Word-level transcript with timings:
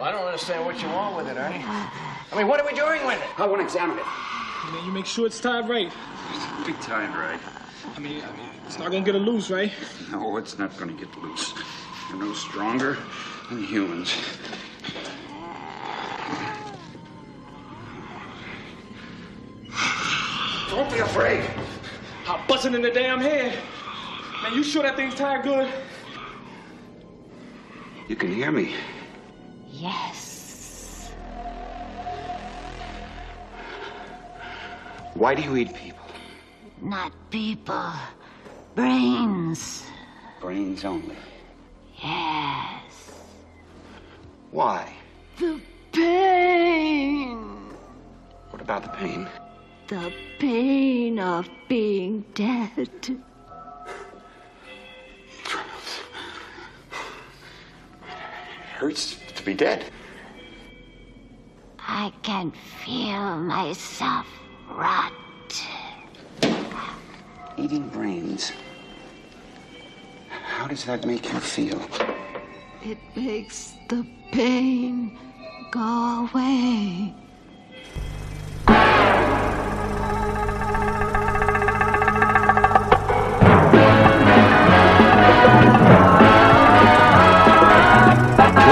Well, 0.00 0.08
I 0.08 0.12
don't 0.12 0.24
understand 0.24 0.64
what 0.64 0.80
you 0.80 0.88
want 0.88 1.14
with 1.14 1.28
it, 1.28 1.36
Ernie. 1.36 1.62
I 1.62 2.34
mean, 2.34 2.48
what 2.48 2.58
are 2.58 2.64
we 2.64 2.72
doing 2.72 3.04
with 3.06 3.20
it? 3.20 3.38
I 3.38 3.44
want 3.44 3.60
to 3.60 3.64
examine 3.66 3.98
it. 3.98 4.04
And 4.64 4.74
then 4.74 4.86
you 4.86 4.92
make 4.92 5.04
sure 5.04 5.26
it's 5.26 5.38
tied 5.38 5.68
right. 5.68 5.92
Be 6.66 6.72
tied 6.80 7.14
right. 7.14 7.38
I 7.94 8.00
mean, 8.00 8.22
I 8.24 8.34
mean, 8.34 8.48
it's 8.66 8.78
not 8.78 8.90
gonna 8.90 9.04
get 9.04 9.14
a 9.14 9.18
loose, 9.18 9.50
right? 9.50 9.70
No, 10.10 10.38
it's 10.38 10.58
not 10.58 10.74
going 10.78 10.96
to 10.96 11.04
get 11.04 11.14
loose. 11.18 11.52
They're 12.08 12.18
no 12.18 12.32
stronger 12.32 12.96
than 13.50 13.62
humans. 13.62 14.14
Don't 20.70 20.90
be 20.90 21.00
afraid. 21.00 21.44
I'm 22.26 22.46
busting 22.46 22.72
in 22.72 22.80
the 22.80 22.90
damn 22.90 23.20
head. 23.20 23.52
Man, 24.44 24.54
you 24.54 24.64
sure 24.64 24.82
that 24.82 24.96
thing's 24.96 25.14
tied 25.14 25.42
good? 25.42 25.70
You 28.08 28.16
can 28.16 28.34
hear 28.34 28.50
me. 28.50 28.72
Yes. 29.80 31.10
Why 35.14 35.34
do 35.34 35.40
you 35.40 35.56
eat 35.56 35.74
people? 35.74 36.04
Not 36.82 37.12
people. 37.30 37.90
Brains. 38.74 39.84
Brains 40.38 40.84
only. 40.84 41.16
Yes. 42.02 43.10
Why? 44.50 44.92
The 45.38 45.58
pain. 45.92 47.38
What 48.50 48.60
about 48.60 48.82
the 48.82 48.90
pain? 48.90 49.26
The 49.88 50.12
pain 50.38 51.18
of 51.18 51.48
being 51.68 52.26
dead. 52.34 52.70
It 52.76 53.16
hurts 58.76 59.16
to 59.40 59.46
be 59.46 59.54
dead. 59.54 59.84
I 61.78 62.12
can 62.22 62.52
feel 62.84 63.38
myself 63.38 64.26
rot. 64.70 65.12
Eating 67.56 67.88
brains. 67.88 68.52
How 70.28 70.66
does 70.66 70.84
that 70.84 71.06
make 71.06 71.32
you 71.32 71.40
feel? 71.40 71.80
It 72.82 72.98
makes 73.16 73.72
the 73.88 74.06
pain 74.30 75.18
go 75.70 76.28
away. 76.32 77.14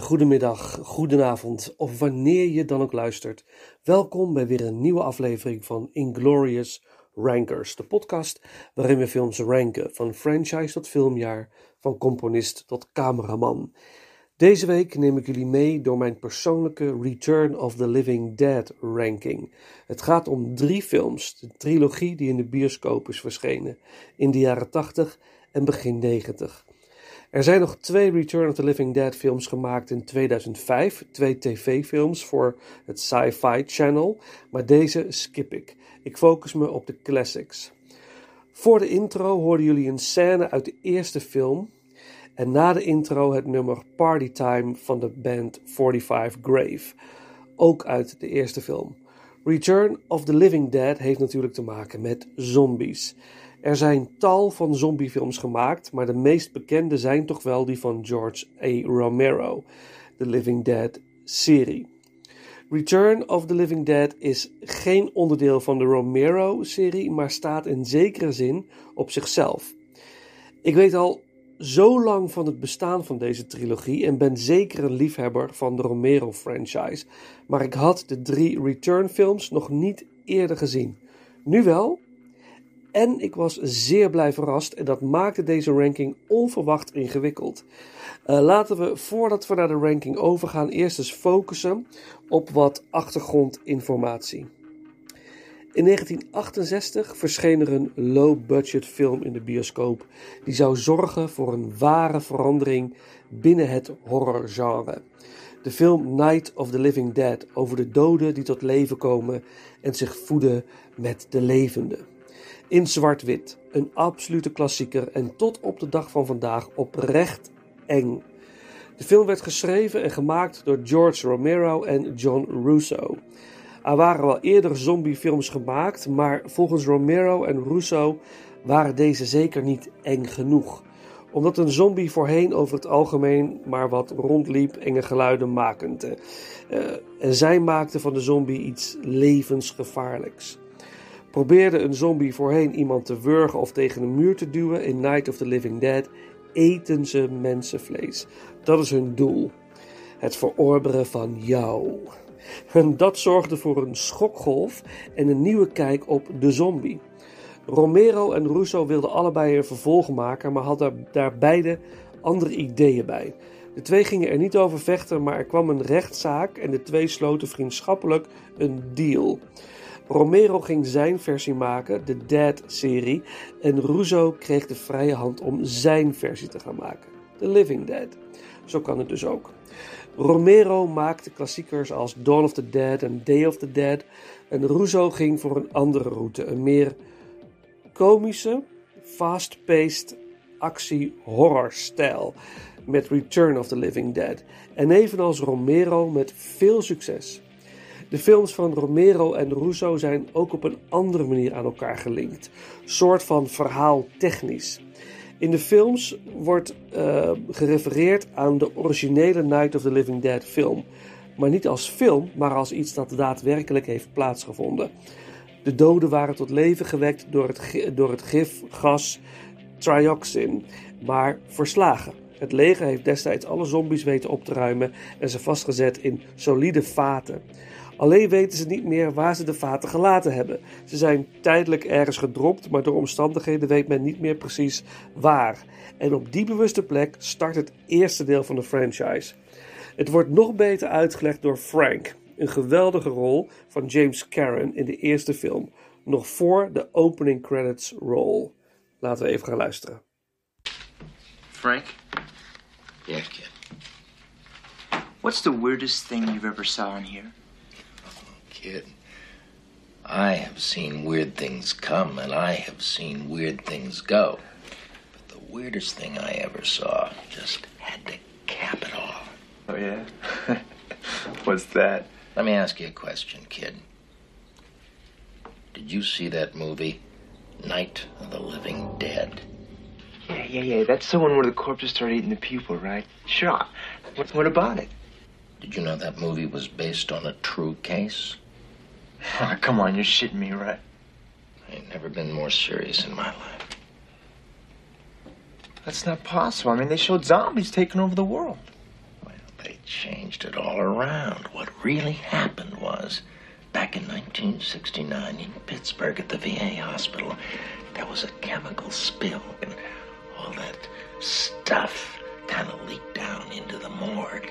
Goedemiddag, 0.00 0.78
goedenavond 0.82 1.74
of 1.76 1.98
wanneer 1.98 2.48
je 2.48 2.64
dan 2.64 2.80
ook 2.80 2.92
luistert. 2.92 3.44
Welkom 3.82 4.34
bij 4.34 4.46
weer 4.46 4.66
een 4.66 4.80
nieuwe 4.80 5.02
aflevering 5.02 5.64
van 5.64 5.88
Inglorious 5.92 6.84
Rankers, 7.14 7.76
de 7.76 7.82
podcast 7.82 8.40
waarin 8.74 8.98
we 8.98 9.06
films 9.06 9.38
ranken 9.38 9.94
van 9.94 10.14
franchise 10.14 10.72
tot 10.72 10.88
filmjaar, 10.88 11.48
van 11.80 11.98
componist 11.98 12.66
tot 12.66 12.88
cameraman. 12.92 13.72
Deze 14.36 14.66
week 14.66 14.96
neem 14.96 15.16
ik 15.16 15.26
jullie 15.26 15.46
mee 15.46 15.80
door 15.80 15.98
mijn 15.98 16.18
persoonlijke 16.18 16.98
Return 17.00 17.58
of 17.58 17.74
the 17.74 17.88
Living 17.88 18.36
Dead 18.36 18.74
ranking. 18.80 19.54
Het 19.86 20.02
gaat 20.02 20.28
om 20.28 20.54
drie 20.54 20.82
films, 20.82 21.38
de 21.38 21.48
trilogie 21.56 22.16
die 22.16 22.28
in 22.28 22.36
de 22.36 22.48
bioscoop 22.48 23.08
is 23.08 23.20
verschenen 23.20 23.78
in 24.16 24.30
de 24.30 24.38
jaren 24.38 24.70
80 24.70 25.18
en 25.50 25.64
begin 25.64 25.98
90. 25.98 26.64
Er 27.32 27.42
zijn 27.42 27.60
nog 27.60 27.76
twee 27.76 28.10
Return 28.10 28.48
of 28.48 28.54
the 28.54 28.64
Living 28.64 28.94
Dead 28.94 29.16
films 29.16 29.46
gemaakt 29.46 29.90
in 29.90 30.04
2005, 30.04 31.04
twee 31.10 31.38
tv-films 31.38 32.24
voor 32.24 32.56
het 32.84 33.00
Sci-Fi 33.00 33.62
Channel, 33.66 34.18
maar 34.50 34.66
deze 34.66 35.06
skip 35.08 35.52
ik. 35.52 35.76
Ik 36.02 36.16
focus 36.16 36.52
me 36.52 36.70
op 36.70 36.86
de 36.86 36.94
classics. 37.02 37.72
Voor 38.52 38.78
de 38.78 38.88
intro 38.88 39.40
hoorden 39.40 39.66
jullie 39.66 39.88
een 39.88 39.98
scène 39.98 40.50
uit 40.50 40.64
de 40.64 40.74
eerste 40.82 41.20
film. 41.20 41.70
En 42.34 42.50
na 42.50 42.72
de 42.72 42.82
intro 42.82 43.32
het 43.32 43.46
nummer 43.46 43.82
Party 43.96 44.30
Time 44.30 44.74
van 44.76 45.00
de 45.00 45.08
band 45.08 45.60
45 45.64 46.38
Grave. 46.42 46.94
Ook 47.56 47.84
uit 47.86 48.20
de 48.20 48.28
eerste 48.28 48.60
film. 48.60 48.94
Return 49.44 49.98
of 50.06 50.24
the 50.24 50.36
Living 50.36 50.70
Dead 50.70 50.98
heeft 50.98 51.18
natuurlijk 51.18 51.54
te 51.54 51.62
maken 51.62 52.00
met 52.00 52.26
zombies. 52.36 53.14
Er 53.62 53.76
zijn 53.76 54.08
tal 54.18 54.50
van 54.50 54.74
zombiefilms 54.74 55.38
gemaakt, 55.38 55.92
maar 55.92 56.06
de 56.06 56.14
meest 56.14 56.52
bekende 56.52 56.98
zijn 56.98 57.26
toch 57.26 57.42
wel 57.42 57.64
die 57.64 57.78
van 57.78 58.06
George 58.06 58.46
A. 58.62 58.86
Romero, 58.86 59.62
de 60.16 60.26
Living 60.26 60.64
Dead 60.64 61.00
serie. 61.24 61.86
Return 62.70 63.28
of 63.28 63.46
the 63.46 63.54
Living 63.54 63.86
Dead 63.86 64.14
is 64.18 64.52
geen 64.60 65.10
onderdeel 65.14 65.60
van 65.60 65.78
de 65.78 65.84
Romero-serie, 65.84 67.10
maar 67.10 67.30
staat 67.30 67.66
in 67.66 67.84
zekere 67.84 68.32
zin 68.32 68.66
op 68.94 69.10
zichzelf. 69.10 69.74
Ik 70.62 70.74
weet 70.74 70.94
al 70.94 71.20
zo 71.58 72.02
lang 72.02 72.32
van 72.32 72.46
het 72.46 72.60
bestaan 72.60 73.04
van 73.04 73.18
deze 73.18 73.46
trilogie 73.46 74.06
en 74.06 74.18
ben 74.18 74.36
zeker 74.36 74.84
een 74.84 74.92
liefhebber 74.92 75.54
van 75.54 75.76
de 75.76 75.82
Romero-franchise, 75.82 77.04
maar 77.46 77.62
ik 77.62 77.74
had 77.74 78.04
de 78.06 78.22
drie 78.22 78.62
Return-films 78.62 79.50
nog 79.50 79.68
niet 79.68 80.04
eerder 80.24 80.56
gezien. 80.56 80.96
Nu 81.44 81.62
wel. 81.62 81.98
En 82.92 83.20
ik 83.20 83.34
was 83.34 83.58
zeer 83.62 84.10
blij 84.10 84.32
verrast 84.32 84.72
en 84.72 84.84
dat 84.84 85.00
maakte 85.00 85.42
deze 85.42 85.72
ranking 85.72 86.16
onverwacht 86.26 86.94
ingewikkeld. 86.94 87.64
Uh, 88.26 88.40
laten 88.40 88.76
we 88.76 88.96
voordat 88.96 89.46
we 89.46 89.54
naar 89.54 89.68
de 89.68 89.74
ranking 89.74 90.16
overgaan 90.16 90.68
eerst 90.68 90.98
eens 90.98 91.12
focussen 91.12 91.86
op 92.28 92.50
wat 92.50 92.82
achtergrondinformatie. 92.90 94.46
In 95.72 95.84
1968 95.84 97.16
verscheen 97.16 97.60
er 97.60 97.72
een 97.72 97.92
low-budget 97.94 98.86
film 98.86 99.22
in 99.22 99.32
de 99.32 99.40
bioscoop 99.40 100.06
die 100.44 100.54
zou 100.54 100.76
zorgen 100.76 101.28
voor 101.28 101.52
een 101.52 101.72
ware 101.78 102.20
verandering 102.20 102.94
binnen 103.28 103.68
het 103.68 103.90
horrorgenre. 104.00 105.02
De 105.62 105.70
film 105.70 106.14
Night 106.14 106.52
of 106.54 106.70
the 106.70 106.78
Living 106.78 107.12
Dead 107.12 107.46
over 107.52 107.76
de 107.76 107.90
doden 107.90 108.34
die 108.34 108.44
tot 108.44 108.62
leven 108.62 108.96
komen 108.96 109.44
en 109.80 109.94
zich 109.94 110.16
voeden 110.16 110.64
met 110.94 111.26
de 111.28 111.40
levenden. 111.40 112.11
In 112.72 112.86
zwart-wit, 112.86 113.58
een 113.70 113.90
absolute 113.94 114.50
klassieker 114.50 115.08
en 115.12 115.36
tot 115.36 115.60
op 115.60 115.80
de 115.80 115.88
dag 115.88 116.10
van 116.10 116.26
vandaag 116.26 116.68
oprecht 116.74 117.50
eng. 117.86 118.22
De 118.96 119.04
film 119.04 119.26
werd 119.26 119.40
geschreven 119.40 120.02
en 120.02 120.10
gemaakt 120.10 120.62
door 120.64 120.80
George 120.84 121.28
Romero 121.28 121.82
en 121.82 122.14
John 122.14 122.48
Russo. 122.64 123.16
Er 123.82 123.96
waren 123.96 124.26
wel 124.26 124.40
eerder 124.40 124.76
zombiefilms 124.76 125.48
gemaakt, 125.48 126.08
maar 126.08 126.42
volgens 126.44 126.84
Romero 126.84 127.44
en 127.44 127.64
Russo 127.64 128.18
waren 128.62 128.96
deze 128.96 129.26
zeker 129.26 129.62
niet 129.62 129.90
eng 130.02 130.24
genoeg. 130.24 130.82
Omdat 131.30 131.58
een 131.58 131.70
zombie 131.70 132.10
voorheen 132.10 132.54
over 132.54 132.74
het 132.74 132.86
algemeen 132.86 133.60
maar 133.64 133.88
wat 133.88 134.10
rondliep, 134.10 134.76
enge 134.76 135.02
geluiden 135.02 135.52
makend. 135.52 136.04
Uh, 136.04 136.14
en 137.20 137.34
zij 137.34 137.60
maakten 137.60 138.00
van 138.00 138.14
de 138.14 138.20
zombie 138.20 138.60
iets 138.60 138.96
levensgevaarlijks. 139.00 140.60
Probeerde 141.32 141.78
een 141.78 141.94
zombie 141.94 142.34
voorheen 142.34 142.74
iemand 142.74 143.04
te 143.04 143.20
wurgen 143.20 143.60
of 143.60 143.72
tegen 143.72 144.02
een 144.02 144.14
muur 144.14 144.36
te 144.36 144.50
duwen 144.50 144.84
in 144.84 145.00
Night 145.00 145.28
of 145.28 145.36
the 145.36 145.46
Living 145.46 145.80
Dead, 145.80 146.08
eten 146.52 147.06
ze 147.06 147.28
mensenvlees. 147.40 148.26
Dat 148.64 148.78
is 148.78 148.90
hun 148.90 149.14
doel. 149.14 149.50
Het 150.18 150.36
verorberen 150.36 151.06
van 151.06 151.36
jou. 151.38 151.88
En 152.72 152.96
dat 152.96 153.18
zorgde 153.18 153.56
voor 153.56 153.82
een 153.82 153.96
schokgolf 153.96 154.82
en 155.14 155.28
een 155.28 155.42
nieuwe 155.42 155.68
kijk 155.68 156.08
op 156.08 156.26
de 156.38 156.52
zombie. 156.52 157.00
Romero 157.66 158.32
en 158.32 158.48
Russo 158.48 158.86
wilden 158.86 159.10
allebei 159.10 159.56
een 159.56 159.64
vervolg 159.64 160.08
maken, 160.08 160.52
maar 160.52 160.62
hadden 160.62 161.06
daar 161.12 161.38
beide 161.38 161.78
andere 162.20 162.54
ideeën 162.54 163.06
bij. 163.06 163.34
De 163.74 163.82
twee 163.82 164.04
gingen 164.04 164.30
er 164.30 164.38
niet 164.38 164.56
over 164.56 164.78
vechten, 164.80 165.22
maar 165.22 165.36
er 165.36 165.44
kwam 165.44 165.70
een 165.70 165.82
rechtszaak 165.82 166.58
en 166.58 166.70
de 166.70 166.82
twee 166.82 167.06
sloten 167.06 167.48
vriendschappelijk 167.48 168.26
een 168.58 168.82
deal. 168.94 169.38
Romero 170.12 170.60
ging 170.60 170.86
zijn 170.86 171.18
versie 171.18 171.54
maken, 171.54 172.04
de 172.04 172.26
Dead-serie, 172.26 173.22
en 173.60 173.80
Russo 173.80 174.32
kreeg 174.38 174.66
de 174.66 174.74
vrije 174.74 175.14
hand 175.14 175.40
om 175.40 175.64
zijn 175.64 176.14
versie 176.14 176.48
te 176.48 176.58
gaan 176.58 176.74
maken, 176.74 177.08
The 177.38 177.48
Living 177.48 177.86
Dead. 177.86 178.08
Zo 178.64 178.80
kan 178.80 178.98
het 178.98 179.08
dus 179.08 179.26
ook. 179.26 179.50
Romero 180.16 180.86
maakte 180.86 181.30
klassiekers 181.30 181.92
als 181.92 182.14
Dawn 182.18 182.44
of 182.44 182.52
the 182.52 182.68
Dead 182.68 183.02
en 183.02 183.20
Day 183.24 183.44
of 183.44 183.56
the 183.56 183.72
Dead, 183.72 184.04
en 184.48 184.66
Russo 184.66 185.10
ging 185.10 185.40
voor 185.40 185.56
een 185.56 185.72
andere 185.72 186.08
route, 186.08 186.44
een 186.44 186.62
meer 186.62 186.96
komische, 187.92 188.62
fast-paced 189.02 190.16
actie-horror-stijl 190.58 192.34
met 192.84 193.08
Return 193.08 193.58
of 193.58 193.68
the 193.68 193.76
Living 193.76 194.14
Dead. 194.14 194.44
En 194.74 194.90
evenals 194.90 195.40
Romero 195.40 196.10
met 196.10 196.32
veel 196.36 196.82
succes. 196.82 197.41
De 198.12 198.18
films 198.18 198.54
van 198.54 198.72
Romero 198.72 199.32
en 199.32 199.52
Russo 199.52 199.96
zijn 199.96 200.28
ook 200.32 200.52
op 200.52 200.64
een 200.64 200.76
andere 200.88 201.24
manier 201.24 201.54
aan 201.54 201.64
elkaar 201.64 201.98
gelinkt. 201.98 202.50
Soort 202.84 203.22
van 203.22 203.46
verhaal 203.46 204.06
technisch. 204.18 204.80
In 205.38 205.50
de 205.50 205.58
films 205.58 206.16
wordt 206.36 206.74
uh, 206.96 207.30
gerefereerd 207.50 208.26
aan 208.34 208.58
de 208.58 208.76
originele 208.76 209.42
Night 209.42 209.74
of 209.74 209.82
the 209.82 209.90
Living 209.90 210.22
Dead 210.22 210.44
film. 210.44 210.84
Maar 211.36 211.50
niet 211.50 211.68
als 211.68 211.88
film, 211.88 212.30
maar 212.34 212.54
als 212.54 212.72
iets 212.72 212.94
dat 212.94 213.12
daadwerkelijk 213.16 213.86
heeft 213.86 214.12
plaatsgevonden. 214.12 214.90
De 215.62 215.74
doden 215.74 216.08
waren 216.08 216.34
tot 216.34 216.50
leven 216.50 216.86
gewekt 216.86 217.26
door 217.30 217.48
het, 217.48 217.90
door 217.94 218.10
het 218.10 219.20
trioxin, 219.78 220.64
maar 221.04 221.38
verslagen. 221.46 222.12
Het 222.38 222.52
leger 222.52 222.86
heeft 222.86 223.04
destijds 223.04 223.46
alle 223.46 223.64
zombies 223.64 224.04
weten 224.04 224.30
op 224.30 224.44
te 224.44 224.52
ruimen 224.52 224.92
en 225.18 225.28
ze 225.28 225.38
vastgezet 225.38 225.98
in 225.98 226.20
solide 226.34 226.82
vaten. 226.82 227.42
Alleen 228.02 228.28
weten 228.28 228.58
ze 228.58 228.66
niet 228.66 228.84
meer 228.84 229.12
waar 229.12 229.36
ze 229.36 229.44
de 229.44 229.54
vaten 229.54 229.88
gelaten 229.88 230.34
hebben. 230.34 230.60
Ze 230.84 230.96
zijn 230.96 231.26
tijdelijk 231.40 231.84
ergens 231.84 232.16
gedropt, 232.16 232.70
maar 232.70 232.82
door 232.82 232.94
omstandigheden 232.94 233.68
weet 233.68 233.88
men 233.88 234.02
niet 234.02 234.20
meer 234.20 234.34
precies 234.34 234.82
waar. 235.14 235.64
En 235.98 236.14
op 236.14 236.32
die 236.32 236.44
bewuste 236.44 236.82
plek 236.82 237.14
start 237.18 237.54
het 237.54 237.72
eerste 237.86 238.24
deel 238.24 238.44
van 238.44 238.56
de 238.56 238.62
franchise. 238.62 239.34
Het 239.96 240.08
wordt 240.08 240.30
nog 240.30 240.54
beter 240.54 240.88
uitgelegd 240.88 241.42
door 241.42 241.56
Frank, 241.56 242.14
een 242.36 242.48
geweldige 242.48 243.08
rol 243.08 243.48
van 243.68 243.86
James 243.86 244.28
Karen 244.28 244.76
in 244.76 244.84
de 244.84 244.96
eerste 244.96 245.34
film, 245.34 245.72
nog 246.04 246.26
voor 246.26 246.70
de 246.72 246.88
opening 246.92 247.42
credits 247.42 247.94
roll. 247.98 248.50
Laten 248.98 249.24
we 249.24 249.30
even 249.32 249.46
gaan 249.46 249.56
luisteren. 249.56 250.02
Frank? 251.50 251.84
Yes, 253.06 253.28
kid. 253.28 253.50
What's 255.20 255.40
the 255.40 255.60
weirdest 255.60 256.08
thing 256.08 256.24
you've 256.24 256.46
ever 256.46 256.64
saw 256.64 256.96
in 256.96 257.04
here? 257.04 257.41
Kid, 258.62 258.86
I 260.04 260.34
have 260.34 260.60
seen 260.60 261.02
weird 261.02 261.34
things 261.34 261.72
come 261.72 262.20
and 262.20 262.32
I 262.32 262.52
have 262.52 262.80
seen 262.80 263.28
weird 263.28 263.66
things 263.66 264.00
go. 264.00 264.38
But 265.12 265.28
the 265.36 265.52
weirdest 265.52 265.96
thing 265.96 266.16
I 266.16 266.30
ever 266.34 266.64
saw 266.64 267.10
just 267.28 267.66
had 267.78 268.06
to 268.06 268.14
cap 268.46 268.80
it 268.82 268.94
all. 268.94 269.22
Oh, 269.68 269.74
yeah? 269.74 270.04
What's 271.42 271.64
that? 271.72 272.06
Let 272.36 272.44
me 272.44 272.52
ask 272.52 272.78
you 272.78 272.86
a 272.86 272.92
question, 272.92 273.40
kid. 273.48 273.74
Did 275.74 275.90
you 275.90 276.04
see 276.04 276.28
that 276.28 276.54
movie, 276.54 277.00
Night 277.66 278.06
of 278.20 278.30
the 278.30 278.38
Living 278.38 278.96
Dead? 279.00 279.40
Yeah, 280.28 280.44
yeah, 280.44 280.62
yeah. 280.62 280.84
That's 280.84 281.10
the 281.10 281.18
one 281.18 281.32
where 281.34 281.44
the 281.44 281.50
corpses 281.50 281.90
start 281.90 282.12
eating 282.12 282.30
the 282.30 282.36
people, 282.36 282.76
right? 282.76 283.06
Sure. 283.26 283.66
What, 284.14 284.32
what 284.32 284.46
about 284.46 284.78
it? 284.78 284.88
Did 285.60 285.74
you 285.74 285.82
know 285.82 285.96
that 285.96 286.20
movie 286.20 286.46
was 286.46 286.68
based 286.68 287.10
on 287.10 287.26
a 287.26 287.32
true 287.42 287.76
case? 287.82 288.36
Oh, 289.40 289.56
come 289.60 289.80
on, 289.80 289.94
you're 289.94 290.04
shitting 290.04 290.34
me, 290.34 290.52
right? 290.52 290.78
I 291.68 291.74
ain't 291.74 291.88
never 291.88 292.08
been 292.08 292.32
more 292.32 292.50
serious 292.50 293.04
in 293.06 293.14
my 293.14 293.26
life. 293.26 293.68
That's 295.84 296.06
not 296.06 296.22
possible. 296.22 296.70
I 296.72 296.76
mean, 296.76 296.88
they 296.88 296.96
showed 296.96 297.24
zombies 297.24 297.70
taking 297.70 298.00
over 298.00 298.14
the 298.14 298.24
world. 298.24 298.58
Well, 299.24 299.34
they 299.64 299.78
changed 299.84 300.44
it 300.44 300.56
all 300.56 300.78
around. 300.78 301.48
What 301.52 301.70
really 301.84 302.12
happened 302.12 302.76
was, 302.76 303.22
back 303.72 303.96
in 303.96 304.02
1969 304.02 305.36
in 305.36 305.50
Pittsburgh 305.66 306.20
at 306.20 306.28
the 306.28 306.38
VA 306.38 306.76
hospital, 306.76 307.36
there 307.94 308.06
was 308.06 308.22
a 308.24 308.28
chemical 308.40 308.90
spill, 308.90 309.42
and 309.62 309.74
all 310.38 310.52
that 310.52 310.88
stuff 311.20 312.18
kind 312.46 312.68
of 312.68 312.88
leaked 312.88 313.14
down 313.14 313.50
into 313.50 313.78
the 313.78 313.88
morgue, 313.88 314.50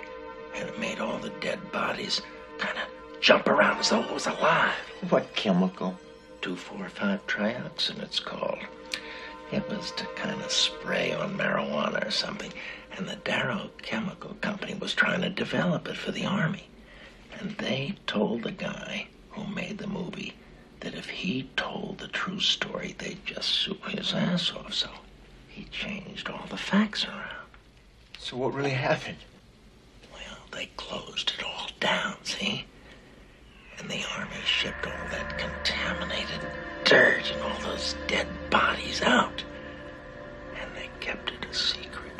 and 0.56 0.68
it 0.68 0.80
made 0.80 1.00
all 1.00 1.18
the 1.20 1.32
dead 1.42 1.60
bodies 1.72 2.22
kind 2.58 2.78
of 2.78 2.91
jump 3.22 3.48
around 3.48 3.78
as 3.78 3.90
though 3.92 4.04
it 4.04 4.12
was 4.12 4.26
alive. 4.26 4.74
What 5.10 5.34
chemical? 5.36 5.96
245 6.42 7.28
trioxin, 7.28 8.02
it's 8.02 8.20
called. 8.20 8.58
It 9.52 9.68
was 9.70 9.92
to 9.92 10.06
kind 10.16 10.42
of 10.42 10.52
spray 10.52 11.14
on 11.14 11.38
marijuana 11.38 12.08
or 12.08 12.12
something, 12.12 12.52
and 12.98 13.08
the 13.08 13.18
Darrow 13.18 13.70
Chemical 13.84 14.34
Company 14.42 14.74
was 14.74 14.96
trying 14.96 15.22
to 15.22 15.30
develop 15.30 15.88
it 15.88 15.98
for 15.98 16.12
the 16.12 16.26
Army. 16.26 16.68
And 17.40 17.52
they 17.58 17.94
told 18.08 18.42
the 18.42 18.52
guy 18.52 19.08
who 19.30 19.46
made 19.46 19.78
the 19.78 19.88
movie 19.88 20.34
that 20.80 20.96
if 20.96 21.10
he 21.10 21.48
told 21.56 22.00
the 22.00 22.08
true 22.08 22.40
story, 22.40 22.96
they'd 22.98 23.24
just 23.24 23.50
sue 23.50 23.78
his 23.88 24.14
ass 24.14 24.52
off. 24.52 24.74
So 24.74 24.90
he 25.48 25.66
changed 25.66 26.28
all 26.28 26.48
the 26.50 26.58
facts 26.58 27.06
around. 27.06 27.46
So 28.18 28.38
what 28.38 28.54
really 28.56 28.72
happened? 28.72 29.18
Well, 30.12 30.38
they 30.52 30.72
closed 30.76 31.34
it 31.38 31.46
all 31.46 31.70
down, 31.80 32.16
see? 32.24 32.66
And 33.82 33.90
the 33.90 34.04
army 34.16 34.36
shipped 34.46 34.86
all 34.86 35.08
that 35.10 35.40
contaminated 35.40 36.40
dirt 36.84 37.32
and 37.34 37.42
all 37.42 37.60
those 37.62 37.96
dead 38.06 38.28
bodies 38.52 39.02
out. 39.02 39.44
And 40.60 40.70
they 40.76 40.90
kept 41.00 41.32
it 41.32 41.46
a 41.50 41.54
secret. 41.54 42.12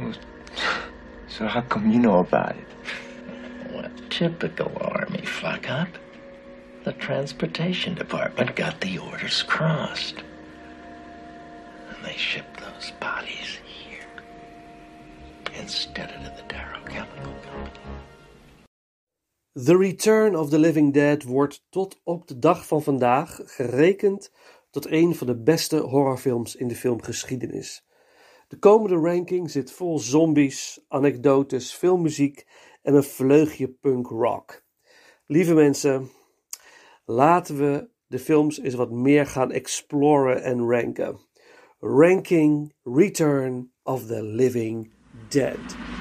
Well, 0.00 0.14
So 1.28 1.46
how 1.46 1.60
come 1.60 1.90
you 1.90 1.98
know 1.98 2.20
about 2.20 2.56
it? 2.56 2.66
What 3.72 4.10
typical 4.10 4.72
army 4.80 5.26
fuck 5.26 5.68
up? 5.68 5.88
The 6.84 6.94
transportation 6.94 7.94
department 7.94 8.56
got 8.56 8.80
the 8.80 8.96
orders 8.96 9.42
crossed. 9.42 10.16
And 11.90 12.02
they 12.02 12.16
shipped 12.16 12.58
those 12.58 12.92
bodies 13.00 13.58
here. 13.66 14.06
Instead 15.60 16.10
of 16.12 16.22
to 16.24 16.42
the 16.42 16.48
Darrow 16.48 16.80
Chemical 16.86 17.34
Company. 17.52 18.05
The 19.64 19.76
Return 19.76 20.36
of 20.36 20.50
the 20.50 20.58
Living 20.58 20.92
Dead 20.92 21.22
wordt 21.22 21.66
tot 21.68 22.00
op 22.04 22.28
de 22.28 22.38
dag 22.38 22.66
van 22.66 22.82
vandaag 22.82 23.40
gerekend 23.44 24.32
tot 24.70 24.90
een 24.90 25.14
van 25.14 25.26
de 25.26 25.42
beste 25.42 25.76
horrorfilms 25.76 26.56
in 26.56 26.68
de 26.68 26.74
filmgeschiedenis. 26.74 27.86
De 28.48 28.58
komende 28.58 28.96
ranking 28.96 29.50
zit 29.50 29.72
vol 29.72 29.98
zombies, 29.98 30.84
anekdotes, 30.88 31.74
veel 31.74 31.96
muziek 31.96 32.46
en 32.82 32.94
een 32.94 33.04
vleugje 33.04 33.68
punk 33.68 34.06
rock. 34.06 34.62
Lieve 35.26 35.54
mensen, 35.54 36.10
laten 37.04 37.56
we 37.56 37.88
de 38.06 38.18
films 38.18 38.60
eens 38.60 38.74
wat 38.74 38.90
meer 38.90 39.26
gaan 39.26 39.52
exploren 39.52 40.42
en 40.42 40.70
ranken. 40.70 41.18
Ranking 41.78 42.74
Return 42.82 43.72
of 43.82 44.06
the 44.06 44.22
Living 44.22 44.92
Dead. 45.28 45.95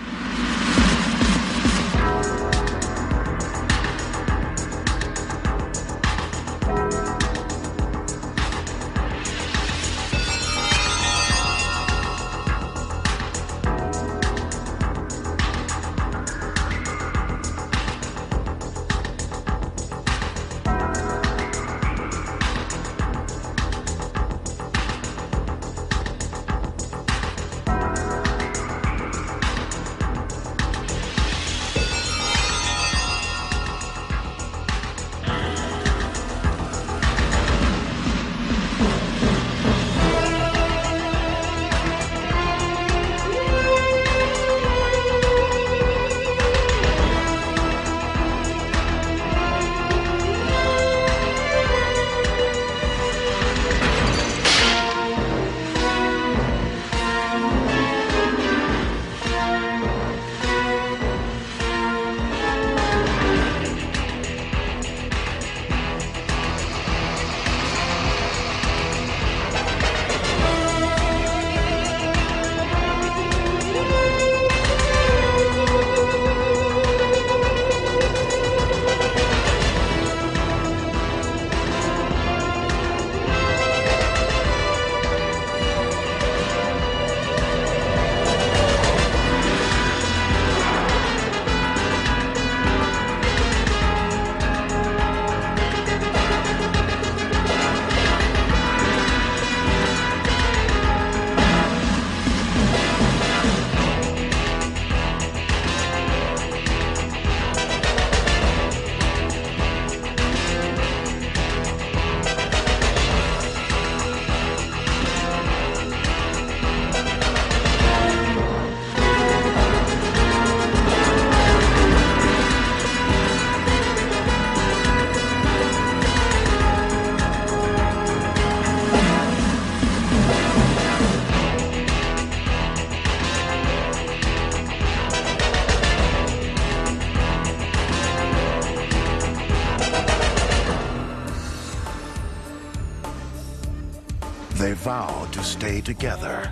Together 145.86 146.52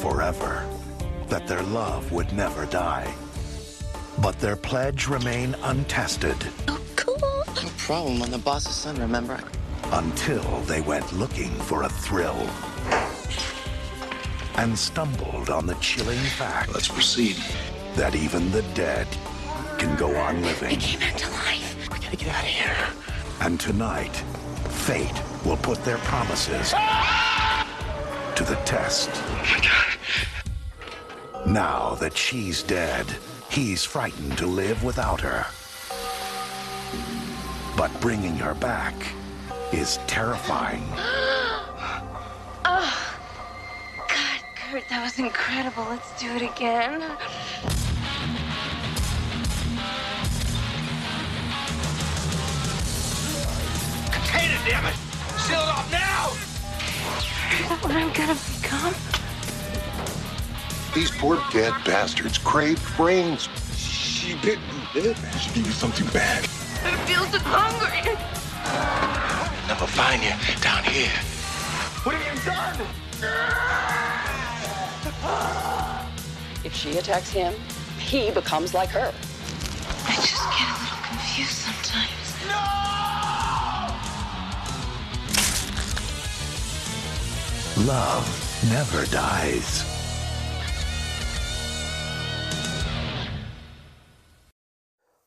forever, 0.00 0.66
that 1.28 1.46
their 1.46 1.62
love 1.62 2.10
would 2.12 2.32
never 2.32 2.66
die. 2.66 3.12
But 4.20 4.38
their 4.40 4.56
pledge 4.56 5.06
remained 5.08 5.56
untested 5.62 6.36
Oh, 6.68 6.80
Cool. 6.96 7.16
No 7.20 7.70
problem. 7.78 8.22
I'm 8.22 8.30
the 8.30 8.38
boss's 8.38 8.74
son, 8.74 8.96
remember? 8.98 9.40
until 9.92 10.60
they 10.62 10.80
went 10.80 11.12
looking 11.12 11.50
for 11.50 11.82
a 11.82 11.88
thrill 11.88 12.36
and 14.56 14.78
stumbled 14.78 15.50
on 15.50 15.66
the 15.66 15.74
chilling 15.76 16.18
fact. 16.18 16.72
Let's 16.72 16.86
proceed. 16.88 17.36
That 17.96 18.14
even 18.14 18.52
the 18.52 18.62
dead 18.74 19.08
can 19.78 19.96
go 19.96 20.14
on 20.16 20.42
living. 20.42 20.68
They 20.70 20.76
came 20.76 21.00
back 21.00 21.16
to 21.16 21.30
life. 21.30 21.88
We 21.92 21.98
gotta 21.98 22.16
get 22.16 22.28
out 22.28 22.44
of 22.44 22.48
here. 22.50 22.76
And 23.40 23.58
tonight, 23.58 24.14
fate 24.68 25.20
will 25.44 25.56
put 25.56 25.82
their 25.84 25.98
promises 25.98 26.70
to 26.70 26.76
the 28.50 28.56
test. 28.64 29.10
Oh 29.14 29.96
now 31.46 31.94
that 32.00 32.16
she's 32.16 32.64
dead, 32.64 33.06
he's 33.48 33.84
frightened 33.84 34.36
to 34.38 34.46
live 34.46 34.82
without 34.82 35.20
her. 35.20 35.46
But 37.76 37.92
bringing 38.00 38.34
her 38.38 38.54
back 38.54 38.94
is 39.72 39.98
terrifying. 40.08 40.84
Oh, 42.62 43.16
God, 43.96 44.40
Kurt, 44.54 44.88
that 44.90 45.02
was 45.02 45.18
incredible. 45.18 45.84
Let's 45.88 46.20
do 46.20 46.28
it 46.28 46.42
again. 46.42 47.00
Contain 54.12 54.50
it, 54.50 54.60
damn 54.68 54.84
it! 54.86 54.94
Seal 55.38 55.58
it 55.58 55.68
off 55.68 55.90
now! 55.90 55.99
Is 57.50 57.68
that 57.68 57.78
what 57.82 57.92
I'm 57.92 58.12
gonna 58.12 58.36
become? 58.60 58.94
These 60.94 61.10
poor 61.12 61.42
dead 61.52 61.72
bastards 61.84 62.38
crave 62.38 62.80
brains. 62.96 63.48
She 63.76 64.34
didn't 64.40 64.62
live. 64.94 65.18
She 65.40 65.50
gave 65.54 65.66
you 65.66 65.72
something 65.72 66.06
bad. 66.08 66.44
I 66.82 66.96
feel 67.06 67.24
so 67.26 67.38
hungry. 67.42 68.16
I'll 68.64 69.68
never 69.68 69.86
find 69.86 70.22
you 70.22 70.32
down 70.60 70.84
here. 70.84 71.10
What 72.04 72.14
have 72.16 72.24
you 72.26 72.40
done? 72.44 72.86
If 76.64 76.74
she 76.74 76.98
attacks 76.98 77.30
him, 77.30 77.54
he 77.98 78.30
becomes 78.30 78.74
like 78.74 78.90
her. 78.90 79.12
I 80.06 80.14
just 80.16 80.42
get 80.50 80.68
a 80.68 80.76
little 80.82 81.02
confused 81.04 81.52
sometimes. 81.52 82.79
Love 87.86 88.28
never 88.68 89.04
dies. 89.10 89.84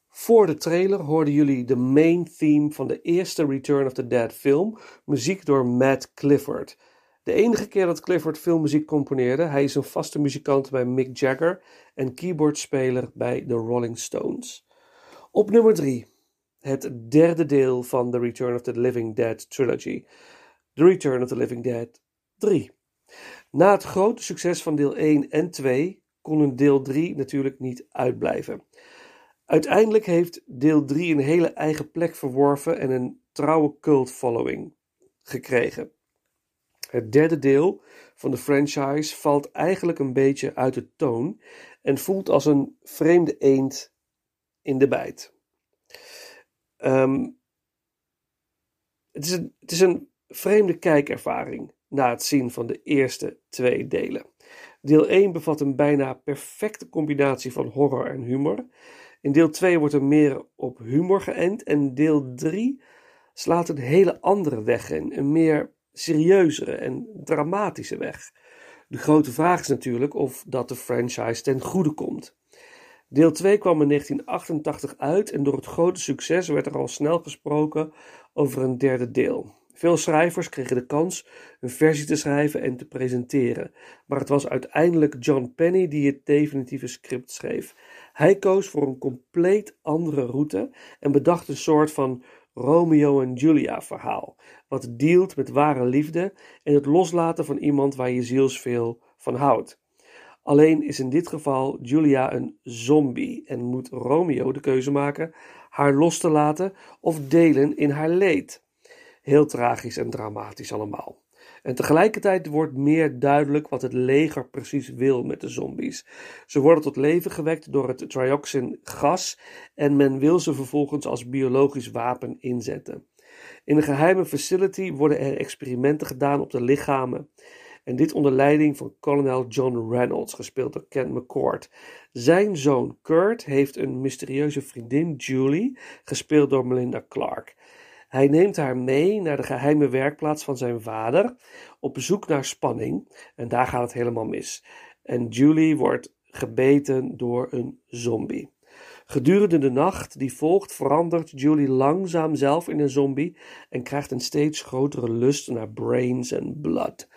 Voor 0.09 0.45
de 0.45 0.55
trailer 0.55 0.99
hoorden 0.99 1.33
jullie 1.33 1.65
de 1.65 1.75
main 1.75 2.27
theme 2.37 2.71
van 2.71 2.87
de 2.87 3.01
eerste 3.01 3.45
Return 3.45 3.85
of 3.85 3.93
the 3.93 4.07
Dead 4.07 4.33
film, 4.33 4.77
muziek 5.05 5.45
door 5.45 5.65
Matt 5.65 6.13
Clifford. 6.13 6.77
De 7.23 7.33
enige 7.33 7.67
keer 7.67 7.85
dat 7.85 7.99
Clifford 7.99 8.37
filmmuziek 8.37 8.85
componeerde, 8.85 9.43
hij 9.43 9.63
is 9.63 9.75
een 9.75 9.83
vaste 9.83 10.19
muzikant 10.19 10.69
bij 10.69 10.85
Mick 10.85 11.17
Jagger 11.17 11.63
en 11.95 12.13
keyboardspeler 12.13 13.11
bij 13.13 13.45
The 13.47 13.55
Rolling 13.55 13.99
Stones. 13.99 14.67
Op 15.31 15.51
nummer 15.51 15.73
3, 15.73 16.05
het 16.59 17.11
derde 17.11 17.45
deel 17.45 17.83
van 17.83 18.11
The 18.11 18.19
Return 18.19 18.55
of 18.55 18.61
the 18.61 18.79
Living 18.79 19.15
Dead 19.15 19.49
trilogy, 19.49 20.05
The 20.73 20.83
Return 20.83 21.21
of 21.21 21.27
the 21.27 21.35
Living 21.35 21.63
Dead 21.63 22.02
3. 22.43 22.71
Na 23.49 23.71
het 23.71 23.83
grote 23.83 24.23
succes 24.23 24.63
van 24.63 24.75
deel 24.75 24.95
1 24.95 25.29
en 25.29 25.51
2 25.51 26.03
kon 26.21 26.39
een 26.39 26.55
deel 26.55 26.81
3 26.81 27.15
natuurlijk 27.15 27.59
niet 27.59 27.85
uitblijven. 27.89 28.63
Uiteindelijk 29.45 30.05
heeft 30.05 30.41
deel 30.45 30.85
3 30.85 31.13
een 31.13 31.19
hele 31.19 31.47
eigen 31.47 31.91
plek 31.91 32.15
verworven 32.15 32.79
en 32.79 32.91
een 32.91 33.21
trouwe 33.31 33.79
cult 33.79 34.11
following 34.11 34.73
gekregen. 35.21 35.91
Het 36.89 37.11
derde 37.11 37.39
deel 37.39 37.81
van 38.15 38.31
de 38.31 38.37
franchise 38.37 39.15
valt 39.15 39.51
eigenlijk 39.51 39.99
een 39.99 40.13
beetje 40.13 40.55
uit 40.55 40.73
de 40.73 40.95
toon 40.95 41.41
en 41.81 41.97
voelt 41.97 42.29
als 42.29 42.45
een 42.45 42.77
vreemde 42.81 43.37
eend 43.37 43.93
in 44.61 44.77
de 44.77 44.87
bijt. 44.87 45.33
Ehm, 46.77 47.29
het, 49.11 49.25
is 49.25 49.31
een, 49.31 49.55
het 49.59 49.71
is 49.71 49.79
een 49.79 50.11
vreemde 50.27 50.77
kijkervaring 50.77 51.73
na 51.93 52.09
het 52.09 52.23
zien 52.23 52.51
van 52.51 52.67
de 52.67 52.81
eerste 52.83 53.37
twee 53.49 53.87
delen. 53.87 54.25
Deel 54.81 55.07
1 55.07 55.31
bevat 55.31 55.61
een 55.61 55.75
bijna 55.75 56.13
perfecte 56.13 56.89
combinatie 56.89 57.51
van 57.51 57.67
horror 57.67 58.05
en 58.05 58.21
humor. 58.21 58.65
In 59.21 59.31
deel 59.31 59.49
2 59.49 59.79
wordt 59.79 59.93
er 59.93 60.03
meer 60.03 60.45
op 60.55 60.77
humor 60.77 61.21
geënt 61.21 61.63
en 61.63 61.93
deel 61.93 62.33
3 62.35 62.81
slaat 63.33 63.69
een 63.69 63.77
hele 63.77 64.21
andere 64.21 64.63
weg 64.63 64.91
in, 64.91 65.13
een 65.15 65.31
meer 65.31 65.71
serieuzere 65.91 66.75
en 66.75 67.07
dramatische 67.23 67.97
weg. 67.97 68.31
De 68.87 68.97
grote 68.97 69.31
vraag 69.31 69.59
is 69.59 69.67
natuurlijk 69.67 70.13
of 70.13 70.43
dat 70.47 70.69
de 70.69 70.75
franchise 70.75 71.41
ten 71.41 71.61
goede 71.61 71.93
komt. 71.93 72.37
Deel 73.07 73.31
2 73.31 73.57
kwam 73.57 73.81
in 73.81 73.87
1988 73.87 74.93
uit 74.97 75.31
en 75.31 75.43
door 75.43 75.55
het 75.55 75.65
grote 75.65 75.99
succes 75.99 76.47
werd 76.47 76.65
er 76.65 76.77
al 76.77 76.87
snel 76.87 77.19
gesproken 77.19 77.93
over 78.33 78.63
een 78.63 78.77
derde 78.77 79.11
deel. 79.11 79.61
Veel 79.73 79.97
schrijvers 79.97 80.49
kregen 80.49 80.75
de 80.75 80.85
kans 80.85 81.27
een 81.59 81.69
versie 81.69 82.05
te 82.05 82.15
schrijven 82.15 82.61
en 82.61 82.77
te 82.77 82.85
presenteren, 82.85 83.71
maar 84.05 84.19
het 84.19 84.29
was 84.29 84.47
uiteindelijk 84.47 85.15
John 85.19 85.53
Penny 85.55 85.87
die 85.87 86.05
het 86.07 86.25
definitieve 86.25 86.87
script 86.87 87.31
schreef. 87.31 87.75
Hij 88.13 88.35
koos 88.35 88.67
voor 88.67 88.87
een 88.87 88.97
compleet 88.97 89.77
andere 89.81 90.25
route 90.25 90.69
en 90.99 91.11
bedacht 91.11 91.47
een 91.47 91.57
soort 91.57 91.91
van 91.91 92.23
Romeo 92.53 93.21
en 93.21 93.33
Julia 93.33 93.81
verhaal, 93.81 94.35
wat 94.67 94.87
dealt 94.91 95.35
met 95.35 95.49
ware 95.49 95.85
liefde 95.85 96.33
en 96.63 96.73
het 96.73 96.85
loslaten 96.85 97.45
van 97.45 97.57
iemand 97.57 97.95
waar 97.95 98.11
je 98.11 98.23
zielsveel 98.23 98.99
van 99.17 99.35
houdt. 99.35 99.81
Alleen 100.43 100.83
is 100.83 100.99
in 100.99 101.09
dit 101.09 101.27
geval 101.27 101.79
Julia 101.81 102.33
een 102.33 102.57
zombie 102.61 103.43
en 103.45 103.63
moet 103.63 103.89
Romeo 103.89 104.51
de 104.51 104.59
keuze 104.59 104.91
maken 104.91 105.33
haar 105.69 105.93
los 105.93 106.17
te 106.17 106.29
laten 106.29 106.73
of 106.99 107.27
delen 107.27 107.77
in 107.77 107.89
haar 107.89 108.09
leed. 108.09 108.63
Heel 109.23 109.45
tragisch 109.45 109.97
en 109.97 110.09
dramatisch 110.09 110.73
allemaal. 110.73 111.21
En 111.61 111.75
tegelijkertijd 111.75 112.47
wordt 112.47 112.77
meer 112.77 113.19
duidelijk 113.19 113.67
wat 113.67 113.81
het 113.81 113.93
leger 113.93 114.49
precies 114.49 114.89
wil 114.89 115.23
met 115.23 115.41
de 115.41 115.47
zombies. 115.47 116.05
Ze 116.45 116.59
worden 116.59 116.83
tot 116.83 116.95
leven 116.95 117.31
gewekt 117.31 117.71
door 117.71 117.87
het 117.87 118.09
trioxin 118.09 118.79
gas 118.83 119.39
en 119.75 119.95
men 119.95 120.19
wil 120.19 120.39
ze 120.39 120.53
vervolgens 120.53 121.05
als 121.05 121.29
biologisch 121.29 121.91
wapen 121.91 122.35
inzetten. 122.39 123.07
In 123.63 123.77
een 123.77 123.83
geheime 123.83 124.25
facility 124.25 124.91
worden 124.91 125.19
er 125.19 125.37
experimenten 125.37 126.07
gedaan 126.07 126.41
op 126.41 126.51
de 126.51 126.61
lichamen. 126.61 127.29
En 127.83 127.95
dit 127.95 128.13
onder 128.13 128.31
leiding 128.31 128.77
van 128.77 128.95
kolonel 128.99 129.47
John 129.47 129.91
Reynolds, 129.91 130.33
gespeeld 130.33 130.73
door 130.73 130.85
Ken 130.89 131.13
McCord. 131.13 131.69
Zijn 132.11 132.57
zoon 132.57 132.97
Kurt 133.01 133.45
heeft 133.45 133.77
een 133.77 134.01
mysterieuze 134.01 134.61
vriendin, 134.61 135.15
Julie, 135.15 135.77
gespeeld 136.03 136.49
door 136.49 136.67
Melinda 136.67 137.05
Clark. 137.09 137.55
Hij 138.13 138.27
neemt 138.27 138.55
haar 138.55 138.77
mee 138.77 139.21
naar 139.21 139.37
de 139.37 139.43
geheime 139.43 139.89
werkplaats 139.89 140.43
van 140.43 140.57
zijn 140.57 140.81
vader 140.81 141.35
op 141.79 141.99
zoek 141.99 142.27
naar 142.27 142.45
spanning 142.45 143.09
en 143.35 143.47
daar 143.47 143.67
gaat 143.67 143.81
het 143.81 143.93
helemaal 143.93 144.25
mis. 144.25 144.65
En 145.03 145.27
Julie 145.27 145.77
wordt 145.77 146.13
gebeten 146.23 147.17
door 147.17 147.47
een 147.51 147.81
zombie. 147.87 148.51
Gedurende 149.05 149.57
de 149.57 149.69
nacht 149.69 150.19
die 150.19 150.33
volgt 150.33 150.73
verandert 150.73 151.31
Julie 151.39 151.69
langzaam 151.69 152.35
zelf 152.35 152.67
in 152.67 152.79
een 152.79 152.89
zombie 152.89 153.37
en 153.69 153.83
krijgt 153.83 154.11
een 154.11 154.19
steeds 154.19 154.61
grotere 154.61 155.11
lust 155.11 155.51
naar 155.51 155.69
brains 155.69 156.31
en 156.31 156.59
blood. 156.61 157.07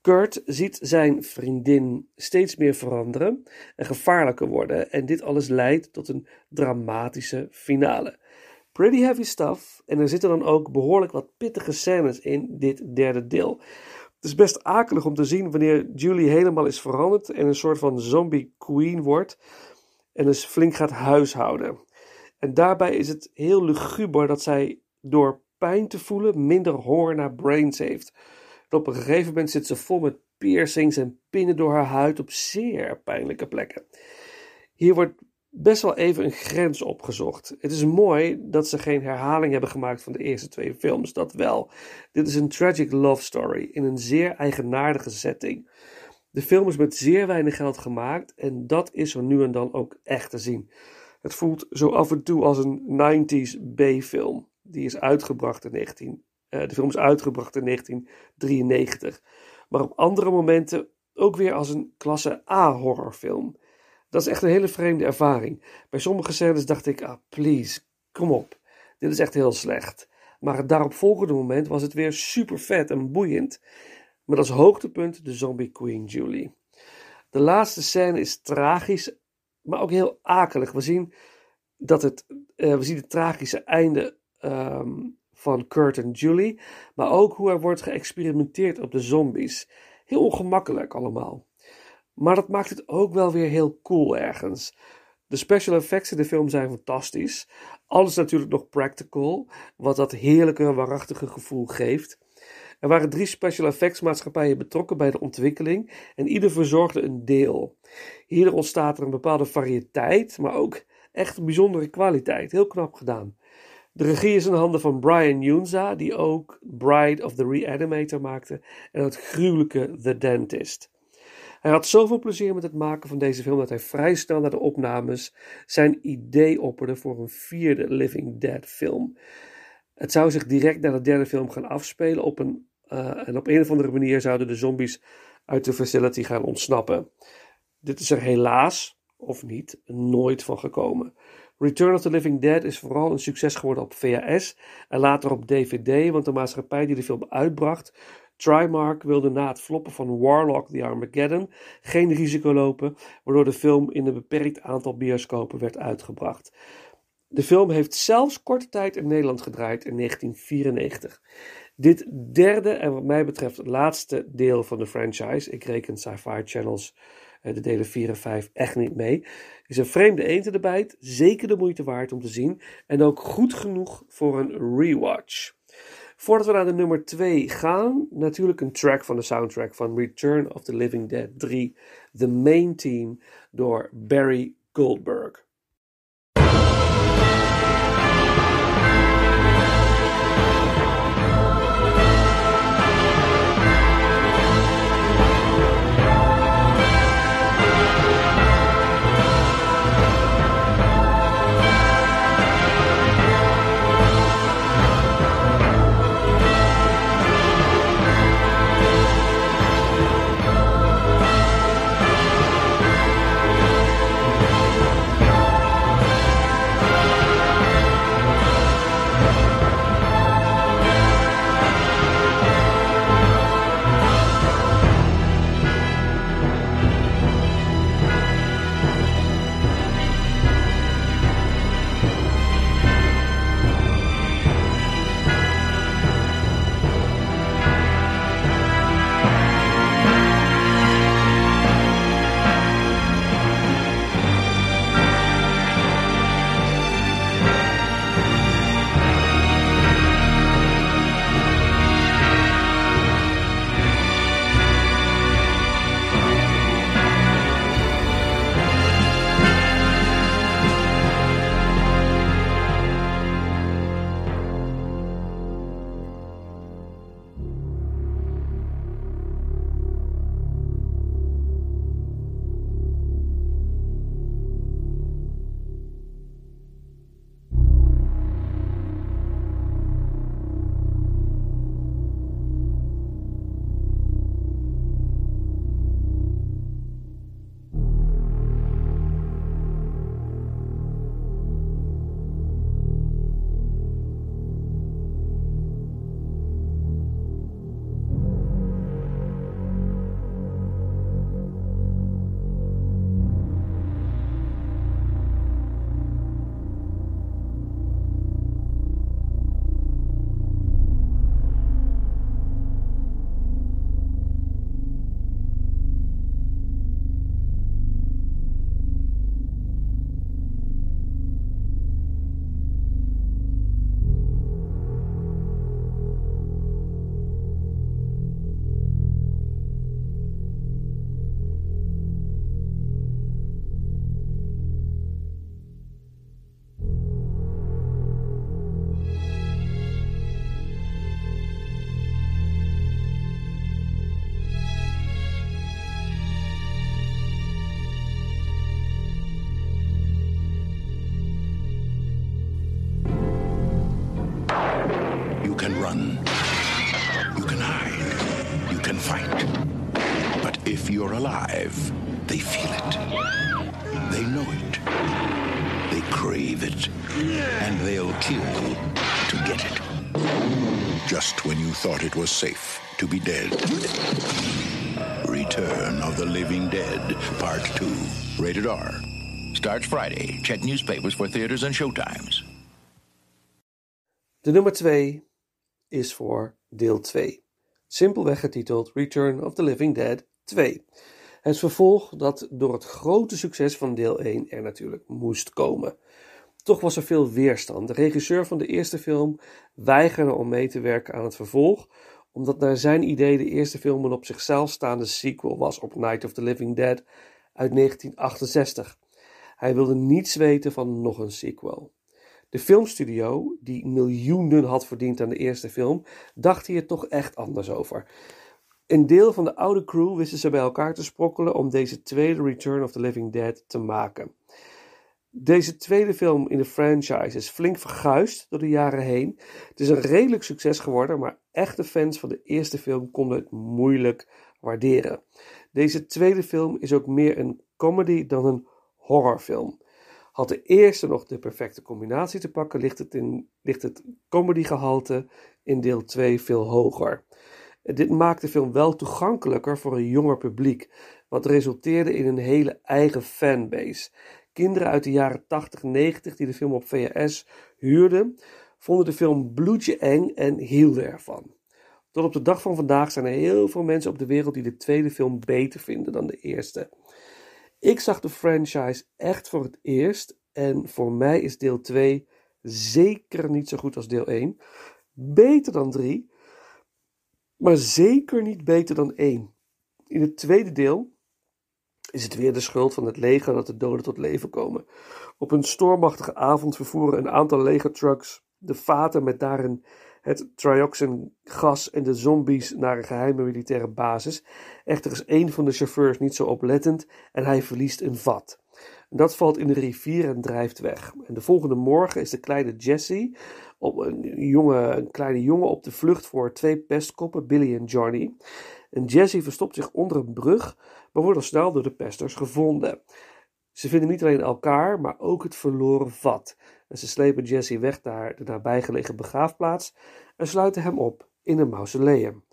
Kurt 0.00 0.42
ziet 0.44 0.78
zijn 0.82 1.22
vriendin 1.22 2.08
steeds 2.16 2.56
meer 2.56 2.74
veranderen 2.74 3.42
en 3.76 3.86
gevaarlijker 3.86 4.48
worden 4.48 4.90
en 4.90 5.06
dit 5.06 5.22
alles 5.22 5.48
leidt 5.48 5.92
tot 5.92 6.08
een 6.08 6.26
dramatische 6.48 7.48
finale. 7.50 8.18
Pretty 8.78 9.00
heavy 9.00 9.22
stuff. 9.22 9.82
En 9.86 9.98
er 9.98 10.08
zitten 10.08 10.28
dan 10.28 10.44
ook 10.44 10.72
behoorlijk 10.72 11.12
wat 11.12 11.36
pittige 11.36 11.72
scènes 11.72 12.18
in 12.18 12.58
dit 12.58 12.96
derde 12.96 13.26
deel. 13.26 13.60
Het 14.14 14.24
is 14.24 14.34
best 14.34 14.64
akelig 14.64 15.04
om 15.04 15.14
te 15.14 15.24
zien 15.24 15.50
wanneer 15.50 15.90
Julie 15.94 16.28
helemaal 16.28 16.66
is 16.66 16.80
veranderd 16.80 17.30
en 17.30 17.46
een 17.46 17.54
soort 17.54 17.78
van 17.78 18.00
zombie 18.00 18.54
queen 18.58 19.02
wordt 19.02 19.38
en 20.12 20.24
dus 20.24 20.44
flink 20.44 20.74
gaat 20.74 20.90
huishouden. 20.90 21.78
En 22.38 22.54
daarbij 22.54 22.96
is 22.96 23.08
het 23.08 23.30
heel 23.34 23.64
luguber 23.64 24.26
dat 24.26 24.42
zij 24.42 24.80
door 25.00 25.40
pijn 25.58 25.88
te 25.88 25.98
voelen 25.98 26.46
minder 26.46 26.72
honger 26.72 27.14
naar 27.14 27.34
brains 27.34 27.78
heeft. 27.78 28.12
Op 28.70 28.86
een 28.86 28.94
gegeven 28.94 29.26
moment 29.26 29.50
zit 29.50 29.66
ze 29.66 29.76
vol 29.76 29.98
met 29.98 30.16
piercings 30.36 30.96
en 30.96 31.20
pinnen 31.30 31.56
door 31.56 31.72
haar 31.72 31.86
huid 31.86 32.20
op 32.20 32.30
zeer 32.30 33.00
pijnlijke 33.00 33.48
plekken. 33.48 33.86
Hier 34.74 34.94
wordt 34.94 35.14
best 35.50 35.82
wel 35.82 35.96
even 35.96 36.24
een 36.24 36.30
grens 36.30 36.82
opgezocht. 36.82 37.56
Het 37.58 37.72
is 37.72 37.84
mooi 37.84 38.38
dat 38.40 38.68
ze 38.68 38.78
geen 38.78 39.02
herhaling 39.02 39.52
hebben 39.52 39.70
gemaakt 39.70 40.02
van 40.02 40.12
de 40.12 40.18
eerste 40.18 40.48
twee 40.48 40.74
films, 40.74 41.12
dat 41.12 41.32
wel. 41.32 41.70
Dit 42.12 42.28
is 42.28 42.34
een 42.34 42.48
tragic 42.48 42.92
love 42.92 43.22
story 43.22 43.68
in 43.72 43.84
een 43.84 43.98
zeer 43.98 44.34
eigenaardige 44.34 45.10
setting. 45.10 45.70
De 46.30 46.42
film 46.42 46.68
is 46.68 46.76
met 46.76 46.94
zeer 46.94 47.26
weinig 47.26 47.56
geld 47.56 47.78
gemaakt 47.78 48.34
en 48.34 48.66
dat 48.66 48.90
is 48.92 49.14
er 49.14 49.22
nu 49.22 49.42
en 49.42 49.52
dan 49.52 49.72
ook 49.72 49.98
echt 50.02 50.30
te 50.30 50.38
zien. 50.38 50.70
Het 51.20 51.34
voelt 51.34 51.66
zo 51.70 51.88
af 51.88 52.10
en 52.10 52.22
toe 52.22 52.44
als 52.44 52.58
een 52.58 52.82
90s 52.86 53.74
B-film. 53.74 54.48
Die 54.62 54.84
is 54.84 55.00
uitgebracht 55.00 55.64
in 55.64 55.72
19, 55.72 56.24
uh, 56.50 56.60
de 56.66 56.74
film 56.74 56.88
is 56.88 56.96
uitgebracht 56.96 57.56
in 57.56 57.64
1993. 57.64 59.22
Maar 59.68 59.80
op 59.80 59.92
andere 59.98 60.30
momenten 60.30 60.88
ook 61.14 61.36
weer 61.36 61.52
als 61.52 61.70
een 61.70 61.94
klasse 61.96 62.42
A-horrorfilm. 62.50 63.56
Dat 64.10 64.20
is 64.20 64.28
echt 64.28 64.42
een 64.42 64.48
hele 64.48 64.68
vreemde 64.68 65.04
ervaring. 65.04 65.82
Bij 65.90 66.00
sommige 66.00 66.32
scènes 66.32 66.66
dacht 66.66 66.86
ik, 66.86 67.02
ah 67.02 67.18
please, 67.28 67.80
kom 68.12 68.30
op. 68.30 68.58
Dit 68.98 69.10
is 69.10 69.18
echt 69.18 69.34
heel 69.34 69.52
slecht. 69.52 70.08
Maar 70.40 70.56
het 70.56 70.68
daaropvolgende 70.68 71.32
moment 71.32 71.68
was 71.68 71.82
het 71.82 71.92
weer 71.92 72.12
super 72.12 72.58
vet 72.58 72.90
en 72.90 73.12
boeiend. 73.12 73.60
Met 74.24 74.38
als 74.38 74.48
hoogtepunt 74.48 75.24
de 75.24 75.32
zombie 75.32 75.70
queen 75.70 76.04
Julie. 76.04 76.54
De 77.30 77.40
laatste 77.40 77.82
scène 77.82 78.20
is 78.20 78.40
tragisch, 78.40 79.14
maar 79.60 79.80
ook 79.80 79.90
heel 79.90 80.18
akelig. 80.22 80.72
We 80.72 80.80
zien, 80.80 81.12
dat 81.76 82.02
het, 82.02 82.24
uh, 82.56 82.76
we 82.76 82.82
zien 82.82 82.96
het 82.96 83.10
tragische 83.10 83.62
einde 83.64 84.16
um, 84.40 85.18
van 85.32 85.66
Kurt 85.66 85.98
en 85.98 86.10
Julie, 86.10 86.60
maar 86.94 87.10
ook 87.10 87.34
hoe 87.34 87.50
er 87.50 87.60
wordt 87.60 87.82
geëxperimenteerd 87.82 88.78
op 88.78 88.92
de 88.92 89.00
zombies. 89.00 89.68
Heel 90.04 90.24
ongemakkelijk 90.24 90.94
allemaal. 90.94 91.46
Maar 92.18 92.34
dat 92.34 92.48
maakt 92.48 92.70
het 92.70 92.88
ook 92.88 93.12
wel 93.12 93.32
weer 93.32 93.48
heel 93.48 93.78
cool 93.82 94.16
ergens. 94.16 94.76
De 95.26 95.36
special 95.36 95.76
effects 95.76 96.10
in 96.10 96.16
de 96.16 96.24
film 96.24 96.48
zijn 96.48 96.68
fantastisch. 96.68 97.48
Alles 97.86 98.16
natuurlijk 98.16 98.50
nog 98.50 98.68
practical, 98.68 99.48
wat 99.76 99.96
dat 99.96 100.12
heerlijke, 100.12 100.74
waarachtige 100.74 101.26
gevoel 101.26 101.66
geeft. 101.66 102.18
Er 102.80 102.88
waren 102.88 103.10
drie 103.10 103.26
special 103.26 103.66
effects 103.66 104.00
maatschappijen 104.00 104.58
betrokken 104.58 104.96
bij 104.96 105.10
de 105.10 105.20
ontwikkeling 105.20 106.10
en 106.14 106.28
ieder 106.28 106.50
verzorgde 106.50 107.02
een 107.02 107.24
deel. 107.24 107.76
Hierdoor 108.26 108.54
ontstaat 108.54 108.98
er 108.98 109.04
een 109.04 109.10
bepaalde 109.10 109.44
variëteit, 109.44 110.38
maar 110.38 110.54
ook 110.54 110.84
echt 111.12 111.36
een 111.36 111.44
bijzondere 111.44 111.88
kwaliteit. 111.88 112.52
Heel 112.52 112.66
knap 112.66 112.94
gedaan. 112.94 113.36
De 113.92 114.04
regie 114.04 114.34
is 114.34 114.46
in 114.46 114.52
handen 114.52 114.80
van 114.80 115.00
Brian 115.00 115.40
Yunza, 115.40 115.94
die 115.94 116.16
ook 116.16 116.58
Bride 116.60 117.24
of 117.24 117.34
the 117.34 117.46
Reanimator 117.46 118.20
maakte 118.20 118.60
en 118.92 119.02
het 119.02 119.16
gruwelijke 119.16 119.98
The 120.02 120.18
Dentist. 120.18 120.90
Hij 121.60 121.70
had 121.70 121.86
zoveel 121.86 122.18
plezier 122.18 122.54
met 122.54 122.62
het 122.62 122.74
maken 122.74 123.08
van 123.08 123.18
deze 123.18 123.42
film 123.42 123.58
dat 123.58 123.68
hij 123.68 123.78
vrij 123.78 124.14
snel 124.14 124.40
na 124.40 124.48
de 124.48 124.58
opnames 124.58 125.34
zijn 125.66 125.98
idee 126.02 126.60
opperde 126.60 126.96
voor 126.96 127.20
een 127.20 127.28
vierde 127.28 127.88
Living 127.88 128.40
Dead 128.40 128.66
film. 128.66 129.18
Het 129.94 130.12
zou 130.12 130.30
zich 130.30 130.46
direct 130.46 130.80
na 130.80 130.90
de 130.90 131.00
derde 131.00 131.26
film 131.26 131.50
gaan 131.50 131.68
afspelen 131.68 132.24
op 132.24 132.38
een 132.38 132.68
Uh, 132.92 133.28
en 133.28 133.36
op 133.36 133.46
een 133.46 133.60
of 133.60 133.70
andere 133.70 133.90
manier 133.90 134.20
zouden 134.20 134.46
de 134.46 134.54
zombies 134.54 135.02
uit 135.44 135.64
de 135.64 135.72
facility 135.72 136.22
gaan 136.22 136.42
ontsnappen. 136.42 137.10
Dit 137.78 138.00
is 138.00 138.10
er 138.10 138.20
helaas, 138.20 139.00
of 139.16 139.42
niet, 139.42 139.80
nooit 139.86 140.44
van 140.44 140.58
gekomen. 140.58 141.14
Return 141.58 141.94
of 141.94 142.00
the 142.00 142.10
Living 142.10 142.40
Dead 142.40 142.64
is 142.64 142.78
vooral 142.78 143.10
een 143.10 143.18
succes 143.18 143.54
geworden 143.54 143.84
op 143.84 143.94
VHS 143.94 144.58
en 144.88 145.00
later 145.00 145.30
op 145.30 145.46
DVD, 145.46 146.10
want 146.10 146.24
de 146.24 146.32
maatschappij 146.32 146.86
die 146.86 146.94
de 146.94 147.02
film 147.02 147.26
uitbracht, 147.28 147.98
Trimark, 148.38 149.02
wilde 149.02 149.30
na 149.30 149.48
het 149.48 149.60
floppen 149.60 149.92
van 149.92 150.18
Warlock 150.18 150.68
The 150.68 150.84
Armageddon 150.84 151.50
geen 151.80 152.14
risico 152.14 152.52
lopen, 152.52 152.96
waardoor 153.24 153.44
de 153.44 153.52
film 153.52 153.90
in 153.90 154.06
een 154.06 154.14
beperkt 154.14 154.60
aantal 154.60 154.96
bioscopen 154.96 155.58
werd 155.58 155.78
uitgebracht. 155.78 156.52
De 157.30 157.42
film 157.42 157.70
heeft 157.70 157.94
zelfs 157.94 158.42
korte 158.42 158.68
tijd 158.68 158.96
in 158.96 159.06
Nederland 159.06 159.42
gedraaid 159.42 159.84
in 159.84 159.96
1994. 159.96 161.22
Dit 161.76 162.06
derde 162.32 162.70
en 162.70 162.92
wat 162.92 163.04
mij 163.04 163.24
betreft 163.24 163.66
laatste 163.66 164.26
deel 164.28 164.62
van 164.62 164.78
de 164.78 164.86
franchise, 164.86 165.50
ik 165.50 165.64
reken 165.64 165.96
Sci-Fi 165.96 166.42
Channels 166.44 166.96
eh, 167.40 167.54
de 167.54 167.60
delen 167.60 167.86
4 167.86 168.08
en 168.08 168.16
5 168.16 168.50
echt 168.52 168.76
niet 168.76 168.96
mee, 168.96 169.26
is 169.66 169.76
een 169.76 169.86
vreemde 169.86 170.24
eend 170.24 170.46
in 170.46 170.52
de 170.52 170.96
zeker 170.98 171.48
de 171.48 171.56
moeite 171.56 171.84
waard 171.84 172.12
om 172.12 172.20
te 172.20 172.28
zien 172.28 172.60
en 172.86 173.02
ook 173.02 173.20
goed 173.20 173.54
genoeg 173.54 174.04
voor 174.08 174.38
een 174.38 174.78
rewatch. 174.78 175.57
Voordat 176.20 176.46
we 176.46 176.52
naar 176.52 176.64
de 176.64 176.72
nummer 176.72 177.04
2 177.04 177.48
gaan, 177.48 178.06
natuurlijk 178.10 178.60
een 178.60 178.72
track 178.72 179.04
van 179.04 179.16
de 179.16 179.22
soundtrack 179.22 179.74
van 179.74 179.98
Return 179.98 180.54
of 180.54 180.62
the 180.64 180.76
Living 180.76 181.08
Dead 181.08 181.28
3, 181.36 181.76
The 182.16 182.28
Main 182.28 182.76
Team, 182.76 183.20
door 183.50 183.90
Barry 183.92 184.54
Goldberg. 184.72 185.47
Alive. 361.18 361.74
They 362.28 362.38
feel 362.38 362.72
it. 362.82 362.92
They 364.12 364.24
know 364.34 364.46
it. 364.60 364.74
They 365.90 366.00
crave 366.10 366.62
it. 366.62 366.88
And 367.64 367.78
they'll 367.80 368.14
kill 368.20 368.76
to 369.30 369.36
get 369.48 369.60
it. 369.68 369.80
Just 371.08 371.44
when 371.44 371.58
you 371.58 371.72
thought 371.72 372.04
it 372.04 372.14
was 372.14 372.30
safe 372.30 372.80
to 372.98 373.08
be 373.08 373.18
dead. 373.18 373.50
Return 375.28 376.00
of 376.02 376.16
the 376.16 376.26
Living 376.26 376.68
Dead, 376.70 377.16
Part 377.38 377.64
2. 377.76 377.86
Rated 378.38 378.66
R. 378.66 378.92
Starts 379.54 379.86
Friday. 379.86 380.40
Check 380.42 380.62
newspapers 380.62 381.14
for 381.14 381.28
theaters 381.28 381.64
and 381.64 381.74
showtimes. 381.74 382.44
De 384.40 384.52
nummer 384.52 384.72
2 384.72 385.24
is 385.88 386.14
voor 386.14 386.56
deel 386.68 387.00
2. 387.00 387.42
Simpelweg 387.86 388.40
getiteld 388.40 388.90
Return 388.94 389.44
of 389.44 389.54
the 389.54 389.62
Living 389.62 389.94
Dead 389.94 390.26
2. 390.48 390.84
Het 391.40 391.58
vervolg 391.58 392.16
dat 392.16 392.48
door 392.50 392.72
het 392.72 392.84
grote 392.84 393.36
succes 393.36 393.76
van 393.76 393.94
deel 393.94 394.20
1 394.20 394.50
er 394.50 394.62
natuurlijk 394.62 395.02
moest 395.06 395.50
komen. 395.50 395.96
Toch 396.62 396.80
was 396.80 396.96
er 396.96 397.02
veel 397.02 397.30
weerstand. 397.30 397.88
De 397.88 397.94
regisseur 397.94 398.46
van 398.46 398.58
de 398.58 398.66
eerste 398.66 398.98
film 398.98 399.38
weigerde 399.74 400.32
om 400.32 400.48
mee 400.48 400.68
te 400.68 400.80
werken 400.80 401.14
aan 401.14 401.24
het 401.24 401.36
vervolg, 401.36 401.88
omdat 402.32 402.58
naar 402.58 402.76
zijn 402.76 403.02
idee 403.02 403.38
de 403.38 403.50
eerste 403.50 403.78
film 403.78 404.04
een 404.04 404.12
op 404.12 404.24
zichzelf 404.24 404.70
staande 404.70 405.04
sequel 405.04 405.58
was 405.58 405.78
op 405.78 405.94
Night 405.94 406.24
of 406.24 406.32
the 406.32 406.42
Living 406.42 406.76
Dead 406.76 407.02
uit 407.52 407.74
1968. 407.74 408.98
Hij 409.56 409.74
wilde 409.74 409.94
niets 409.94 410.34
weten 410.34 410.72
van 410.72 411.00
nog 411.00 411.18
een 411.18 411.32
sequel. 411.32 411.92
De 412.48 412.58
filmstudio, 412.58 413.56
die 413.60 413.86
miljoenen 413.86 414.64
had 414.64 414.86
verdiend 414.86 415.20
aan 415.20 415.28
de 415.28 415.36
eerste 415.36 415.68
film, 415.68 416.04
dacht 416.34 416.66
hier 416.66 416.86
toch 416.86 417.06
echt 417.06 417.36
anders 417.36 417.70
over. 417.70 418.06
Een 418.88 419.06
deel 419.06 419.32
van 419.32 419.44
de 419.44 419.56
oude 419.56 419.84
crew 419.84 420.16
wisten 420.16 420.38
ze 420.38 420.50
bij 420.50 420.60
elkaar 420.60 420.94
te 420.94 421.04
sprokkelen 421.04 421.54
om 421.54 421.70
deze 421.70 422.02
tweede 422.02 422.42
Return 422.42 422.82
of 422.82 422.92
the 422.92 423.00
Living 423.00 423.32
Dead 423.32 423.64
te 423.66 423.78
maken. 423.78 424.34
Deze 425.30 425.76
tweede 425.76 426.14
film 426.14 426.48
in 426.48 426.58
de 426.58 426.64
franchise 426.64 427.36
is 427.36 427.48
flink 427.48 427.78
verguisd 427.78 428.46
door 428.48 428.58
de 428.58 428.68
jaren 428.68 429.02
heen. 429.02 429.38
Het 429.68 429.80
is 429.80 429.88
een 429.88 430.00
redelijk 430.00 430.42
succes 430.42 430.78
geworden, 430.78 431.18
maar 431.18 431.38
echte 431.50 431.84
fans 431.84 432.18
van 432.20 432.28
de 432.28 432.42
eerste 432.42 432.78
film 432.78 433.10
konden 433.10 433.38
het 433.38 433.50
moeilijk 433.50 434.28
waarderen. 434.60 435.22
Deze 435.72 436.06
tweede 436.06 436.42
film 436.42 436.76
is 436.80 436.92
ook 436.92 437.06
meer 437.06 437.38
een 437.38 437.60
comedy 437.76 438.26
dan 438.26 438.46
een 438.46 438.66
horrorfilm. 438.96 439.80
Had 440.32 440.48
de 440.48 440.62
eerste 440.62 441.06
nog 441.06 441.26
de 441.26 441.38
perfecte 441.38 441.82
combinatie 441.82 442.40
te 442.40 442.50
pakken, 442.50 442.80
ligt 442.80 442.98
het, 442.98 443.14
in, 443.14 443.48
ligt 443.62 443.82
het 443.82 444.02
comedygehalte 444.28 445.26
in 445.62 445.80
deel 445.80 446.04
2 446.04 446.40
veel 446.40 446.64
hoger. 446.68 447.24
Dit 447.94 448.10
maakt 448.10 448.40
de 448.40 448.48
film 448.48 448.72
wel 448.72 448.96
toegankelijker 448.96 449.78
voor 449.78 449.96
een 449.96 450.08
jonger 450.08 450.36
publiek, 450.36 450.90
wat 451.28 451.46
resulteerde 451.46 452.14
in 452.14 452.26
een 452.26 452.38
hele 452.38 452.78
eigen 452.82 453.22
fanbase. 453.22 454.10
Kinderen 454.52 454.88
uit 454.88 455.04
de 455.04 455.10
jaren 455.10 455.44
80, 455.46 455.82
90 455.82 456.36
die 456.36 456.46
de 456.46 456.54
film 456.54 456.72
op 456.72 456.86
VHS 456.86 457.46
huurden, 457.76 458.38
vonden 458.78 459.04
de 459.04 459.12
film 459.12 459.54
bloedje 459.54 459.98
eng 459.98 460.28
en 460.28 460.58
hielden 460.58 461.04
ervan. 461.04 461.54
Tot 462.10 462.24
op 462.24 462.32
de 462.32 462.42
dag 462.42 462.62
van 462.62 462.76
vandaag 462.76 463.12
zijn 463.12 463.24
er 463.24 463.32
heel 463.32 463.68
veel 463.68 463.82
mensen 463.82 464.10
op 464.10 464.18
de 464.18 464.26
wereld 464.26 464.54
die 464.54 464.62
de 464.62 464.76
tweede 464.76 465.10
film 465.10 465.40
beter 465.40 465.80
vinden 465.80 466.12
dan 466.12 466.26
de 466.26 466.36
eerste. 466.36 466.90
Ik 467.78 468.00
zag 468.00 468.20
de 468.20 468.28
franchise 468.28 469.04
echt 469.16 469.48
voor 469.48 469.62
het 469.62 469.78
eerst 469.82 470.38
en 470.52 470.88
voor 470.88 471.12
mij 471.12 471.40
is 471.40 471.58
deel 471.58 471.80
2 471.80 472.26
zeker 472.62 473.50
niet 473.50 473.68
zo 473.68 473.76
goed 473.76 473.96
als 473.96 474.08
deel 474.08 474.26
1. 474.26 474.56
Beter 475.12 475.72
dan 475.72 475.90
3, 475.90 476.30
maar 477.58 477.76
zeker 477.76 478.42
niet 478.42 478.64
beter 478.64 478.94
dan 478.94 479.14
1. 479.14 479.54
In 480.06 480.20
het 480.20 480.36
tweede 480.36 480.72
deel 480.72 481.16
is 482.10 482.24
het 482.24 482.34
weer 482.34 482.52
de 482.52 482.60
schuld 482.60 482.94
van 482.94 483.06
het 483.06 483.16
leger 483.16 483.54
dat 483.54 483.66
de 483.66 483.76
doden 483.76 484.04
tot 484.04 484.18
leven 484.18 484.50
komen. 484.50 484.86
Op 485.38 485.50
een 485.50 485.62
stormachtige 485.62 486.34
avond 486.34 486.76
vervoeren 486.76 487.18
een 487.18 487.30
aantal 487.30 487.62
legertrucks 487.62 488.46
de 488.58 488.74
vaten 488.74 489.24
met 489.24 489.40
daarin 489.40 489.84
het 490.20 490.48
trioxin 490.54 491.36
gas 491.42 491.90
en 491.90 492.02
de 492.02 492.14
zombies 492.14 492.74
naar 492.74 492.98
een 492.98 493.04
geheime 493.04 493.42
militaire 493.42 493.88
basis. 493.88 494.44
Echter 494.84 495.12
is 495.12 495.22
een 495.26 495.52
van 495.52 495.64
de 495.64 495.72
chauffeurs 495.72 496.18
niet 496.18 496.34
zo 496.34 496.44
oplettend 496.44 497.06
en 497.32 497.44
hij 497.44 497.62
verliest 497.62 498.00
een 498.00 498.16
vat. 498.16 498.60
Dat 499.10 499.36
valt 499.36 499.58
in 499.58 499.66
de 499.66 499.72
rivier 499.72 500.28
en 500.28 500.40
drijft 500.40 500.78
weg. 500.78 501.14
En 501.26 501.34
de 501.34 501.40
volgende 501.40 501.74
morgen 501.74 502.20
is 502.20 502.30
de 502.30 502.40
kleine 502.40 502.76
Jesse, 502.76 503.36
op 503.78 503.98
een, 503.98 504.56
een 504.96 505.10
kleine 505.10 505.42
jongen 505.42 505.68
op 505.68 505.82
de 505.84 505.92
vlucht 505.92 506.26
voor 506.26 506.52
twee 506.52 506.78
pestkoppen, 506.78 507.46
Billy 507.46 507.74
en 507.74 507.84
Johnny. 507.84 508.34
En 508.90 509.04
Jesse 509.04 509.42
verstopt 509.42 509.74
zich 509.74 509.90
onder 509.90 510.16
een 510.16 510.32
brug, 510.32 510.76
maar 511.12 511.22
wordt 511.22 511.38
al 511.38 511.44
snel 511.44 511.72
door 511.72 511.82
de 511.82 511.94
pesters 511.94 512.34
gevonden. 512.34 513.00
Ze 513.72 513.88
vinden 513.88 514.08
niet 514.08 514.22
alleen 514.22 514.40
elkaar, 514.40 515.00
maar 515.00 515.18
ook 515.18 515.42
het 515.42 515.54
verloren 515.56 516.10
vat. 516.10 516.56
En 516.88 516.98
ze 516.98 517.08
slepen 517.08 517.44
Jesse 517.44 517.78
weg 517.78 518.02
naar 518.02 518.36
de 518.36 518.44
nabijgelegen 518.44 519.16
begraafplaats 519.16 519.96
en 520.36 520.46
sluiten 520.46 520.82
hem 520.82 520.98
op 520.98 521.28
in 521.42 521.58
een 521.58 521.68
mausoleum. 521.68 522.44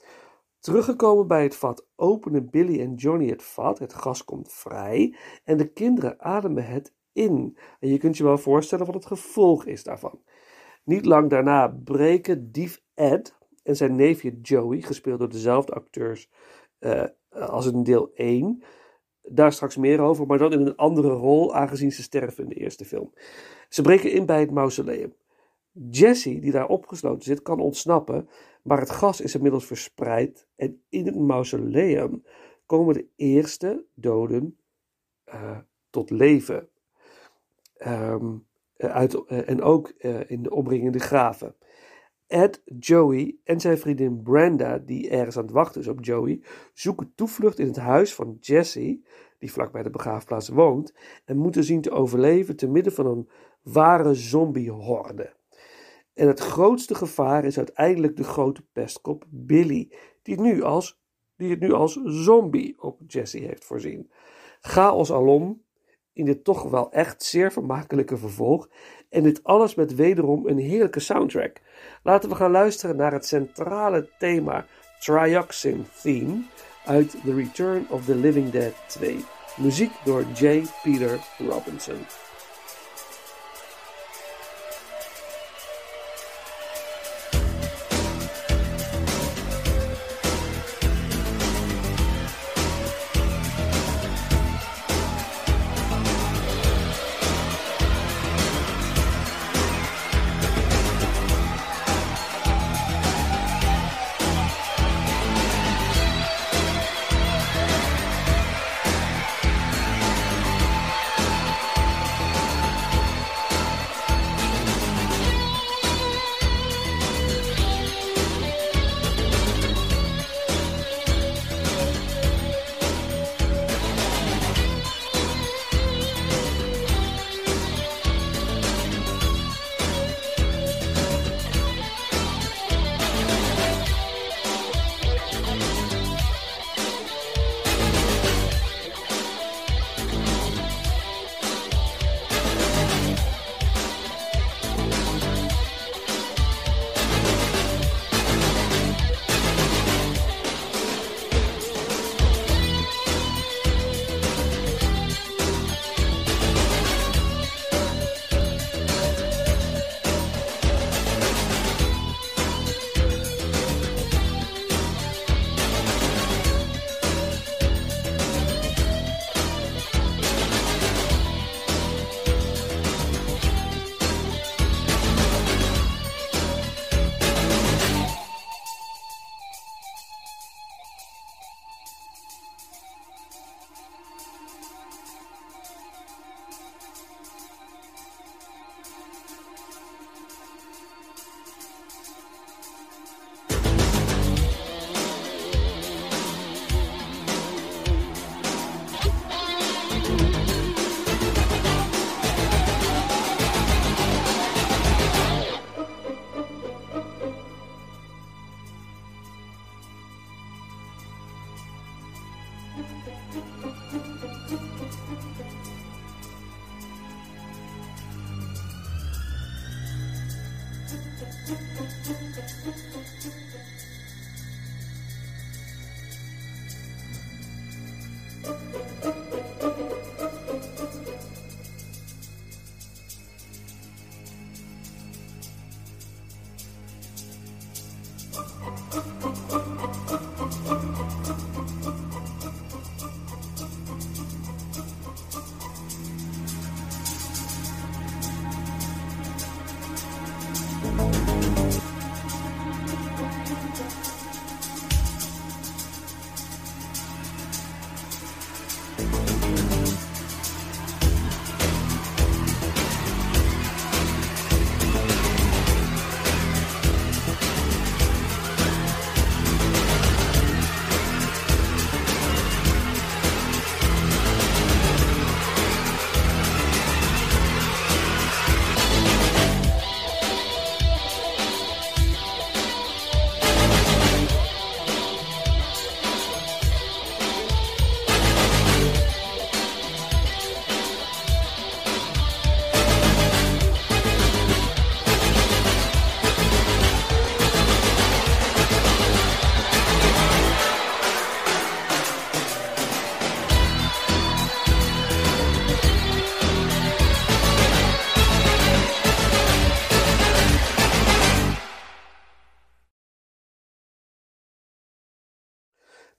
Teruggekomen 0.60 1.28
bij 1.28 1.44
het 1.44 1.56
vat 1.56 1.88
openen 1.96 2.50
Billy 2.50 2.80
en 2.80 2.94
Johnny 2.94 3.30
het 3.30 3.44
vat, 3.44 3.80
het 3.80 3.94
gas 3.94 4.24
komt 4.24 4.52
vrij 4.52 5.16
en 5.44 5.58
de 5.58 5.72
kinderen 5.72 6.22
ademen 6.22 6.66
het 6.66 6.94
in. 7.14 7.58
En 7.80 7.90
je 7.90 7.98
kunt 7.98 8.18
je 8.18 8.24
wel 8.24 8.38
voorstellen 8.38 8.86
wat 8.86 8.96
het 8.96 9.06
gevolg 9.06 9.66
is 9.66 9.84
daarvan. 9.84 10.22
Niet 10.86 11.06
lang 11.06 11.30
daarna 11.30 11.68
breken 11.68 12.52
dief 12.52 12.82
Ed 12.94 13.36
en 13.64 13.76
zijn 13.76 13.96
neefje 13.96 14.40
Joey, 14.42 14.82
gespeeld 14.82 15.20
door 15.20 15.30
dezelfde 15.30 15.74
acteurs 15.74 16.30
uh, 16.80 17.04
als 17.30 17.66
in 17.66 17.84
deel 17.84 18.12
1, 18.14 18.64
daar 19.22 19.54
straks 19.54 19.78
meer 19.78 20.00
over, 20.00 20.26
maar 20.26 20.38
dan 20.38 20.54
in 20.54 20.66
een 20.66 20.76
andere 20.76 21.10
rol, 21.10 21.56
aangezien 21.56 21.92
ze 21.92 22.02
sterven 22.02 22.44
in 22.44 22.50
de 22.50 22.56
eerste 22.56 22.86
film. 22.86 23.14
Ze 23.70 23.82
breken 23.82 24.12
in 24.12 24.26
bij 24.26 24.40
het 24.40 24.52
mausoleum. 24.52 25.16
Jesse, 25.90 26.40
die 26.40 26.52
daar 26.52 26.68
opgesloten 26.68 27.24
zit, 27.24 27.42
kan 27.42 27.60
ontsnappen, 27.60 28.30
maar 28.64 28.80
het 28.80 28.90
gas 28.90 29.22
is 29.22 29.36
inmiddels 29.36 29.66
verspreid 29.66 30.48
en 30.56 30.84
in 30.90 31.06
het 31.06 31.16
mausoleum 31.16 32.24
komen 32.66 32.94
de 32.94 33.08
eerste 33.16 33.86
doden 33.94 34.58
uh, 35.26 35.58
tot 35.90 36.10
leven. 36.10 36.70
Um, 37.88 38.46
uit, 38.78 39.14
uh, 39.14 39.50
en 39.50 39.62
ook 39.62 39.94
uh, 39.98 40.30
in 40.30 40.44
de 40.44 40.52
omringende 40.52 41.00
graven. 41.00 41.56
Ed, 42.28 42.62
Joey 42.80 43.38
en 43.44 43.60
zijn 43.60 43.78
vriendin 43.78 44.24
Brenda, 44.24 44.78
die 44.78 45.10
ergens 45.10 45.38
aan 45.38 45.44
het 45.44 45.52
wachten 45.52 45.82
is 45.82 45.88
op 45.88 46.06
Joey, 46.06 46.42
zoeken 46.74 47.12
toevlucht 47.16 47.60
in 47.60 47.68
het 47.68 47.76
huis 47.76 48.16
van 48.16 48.38
Jesse, 48.40 49.02
die 49.40 49.52
vlakbij 49.52 49.84
de 49.84 49.90
begraafplaats 49.90 50.50
woont, 50.50 50.94
en 51.26 51.38
moeten 51.38 51.64
zien 51.64 51.82
te 51.82 51.92
overleven 51.92 52.56
te 52.56 52.68
midden 52.68 52.94
van 52.94 53.06
een 53.06 53.30
ware 53.62 54.14
zombiehorde. 54.14 55.34
En 56.14 56.28
het 56.28 56.40
grootste 56.40 56.96
gevaar 56.96 57.46
is 57.46 57.58
uiteindelijk 57.58 58.16
de 58.16 58.24
grote 58.24 58.66
pestkop 58.72 59.26
Billy, 59.30 59.92
die, 60.22 60.42
nu 60.42 60.64
als, 60.64 61.02
die 61.36 61.50
het 61.50 61.60
nu 61.60 61.72
als 61.72 62.00
zombie 62.04 62.82
op 62.82 63.00
Jesse 63.08 63.40
heeft 63.40 63.66
voorzien. 63.66 64.12
Chaos 64.60 65.12
alom 65.12 65.65
in 66.16 66.26
dit 66.26 66.44
toch 66.44 66.64
wel 66.64 66.92
echt 66.92 67.24
zeer 67.24 67.52
vermakelijke 67.52 68.18
vervolg. 68.18 68.70
En 69.10 69.24
dit 69.24 69.44
alles 69.44 69.76
met 69.76 69.96
wederom 69.96 70.48
een 70.48 70.58
heerlijke 70.58 71.00
soundtrack. 71.00 71.58
Laten 72.04 72.30
we 72.30 72.36
gaan 72.36 72.52
luisteren 72.52 72.96
naar 72.96 73.12
het 73.12 73.26
centrale 73.26 74.10
thema 74.18 74.66
Trioxin 75.00 75.86
Theme 76.02 76.42
uit 76.86 77.16
The 77.24 77.36
Return 77.36 77.86
of 77.90 78.06
the 78.06 78.16
Living 78.16 78.50
Dead 78.50 78.74
2. 78.88 79.26
Muziek 79.58 79.92
door 80.04 80.24
J. 80.34 80.64
Peter 80.84 81.20
Robinson. 81.38 82.25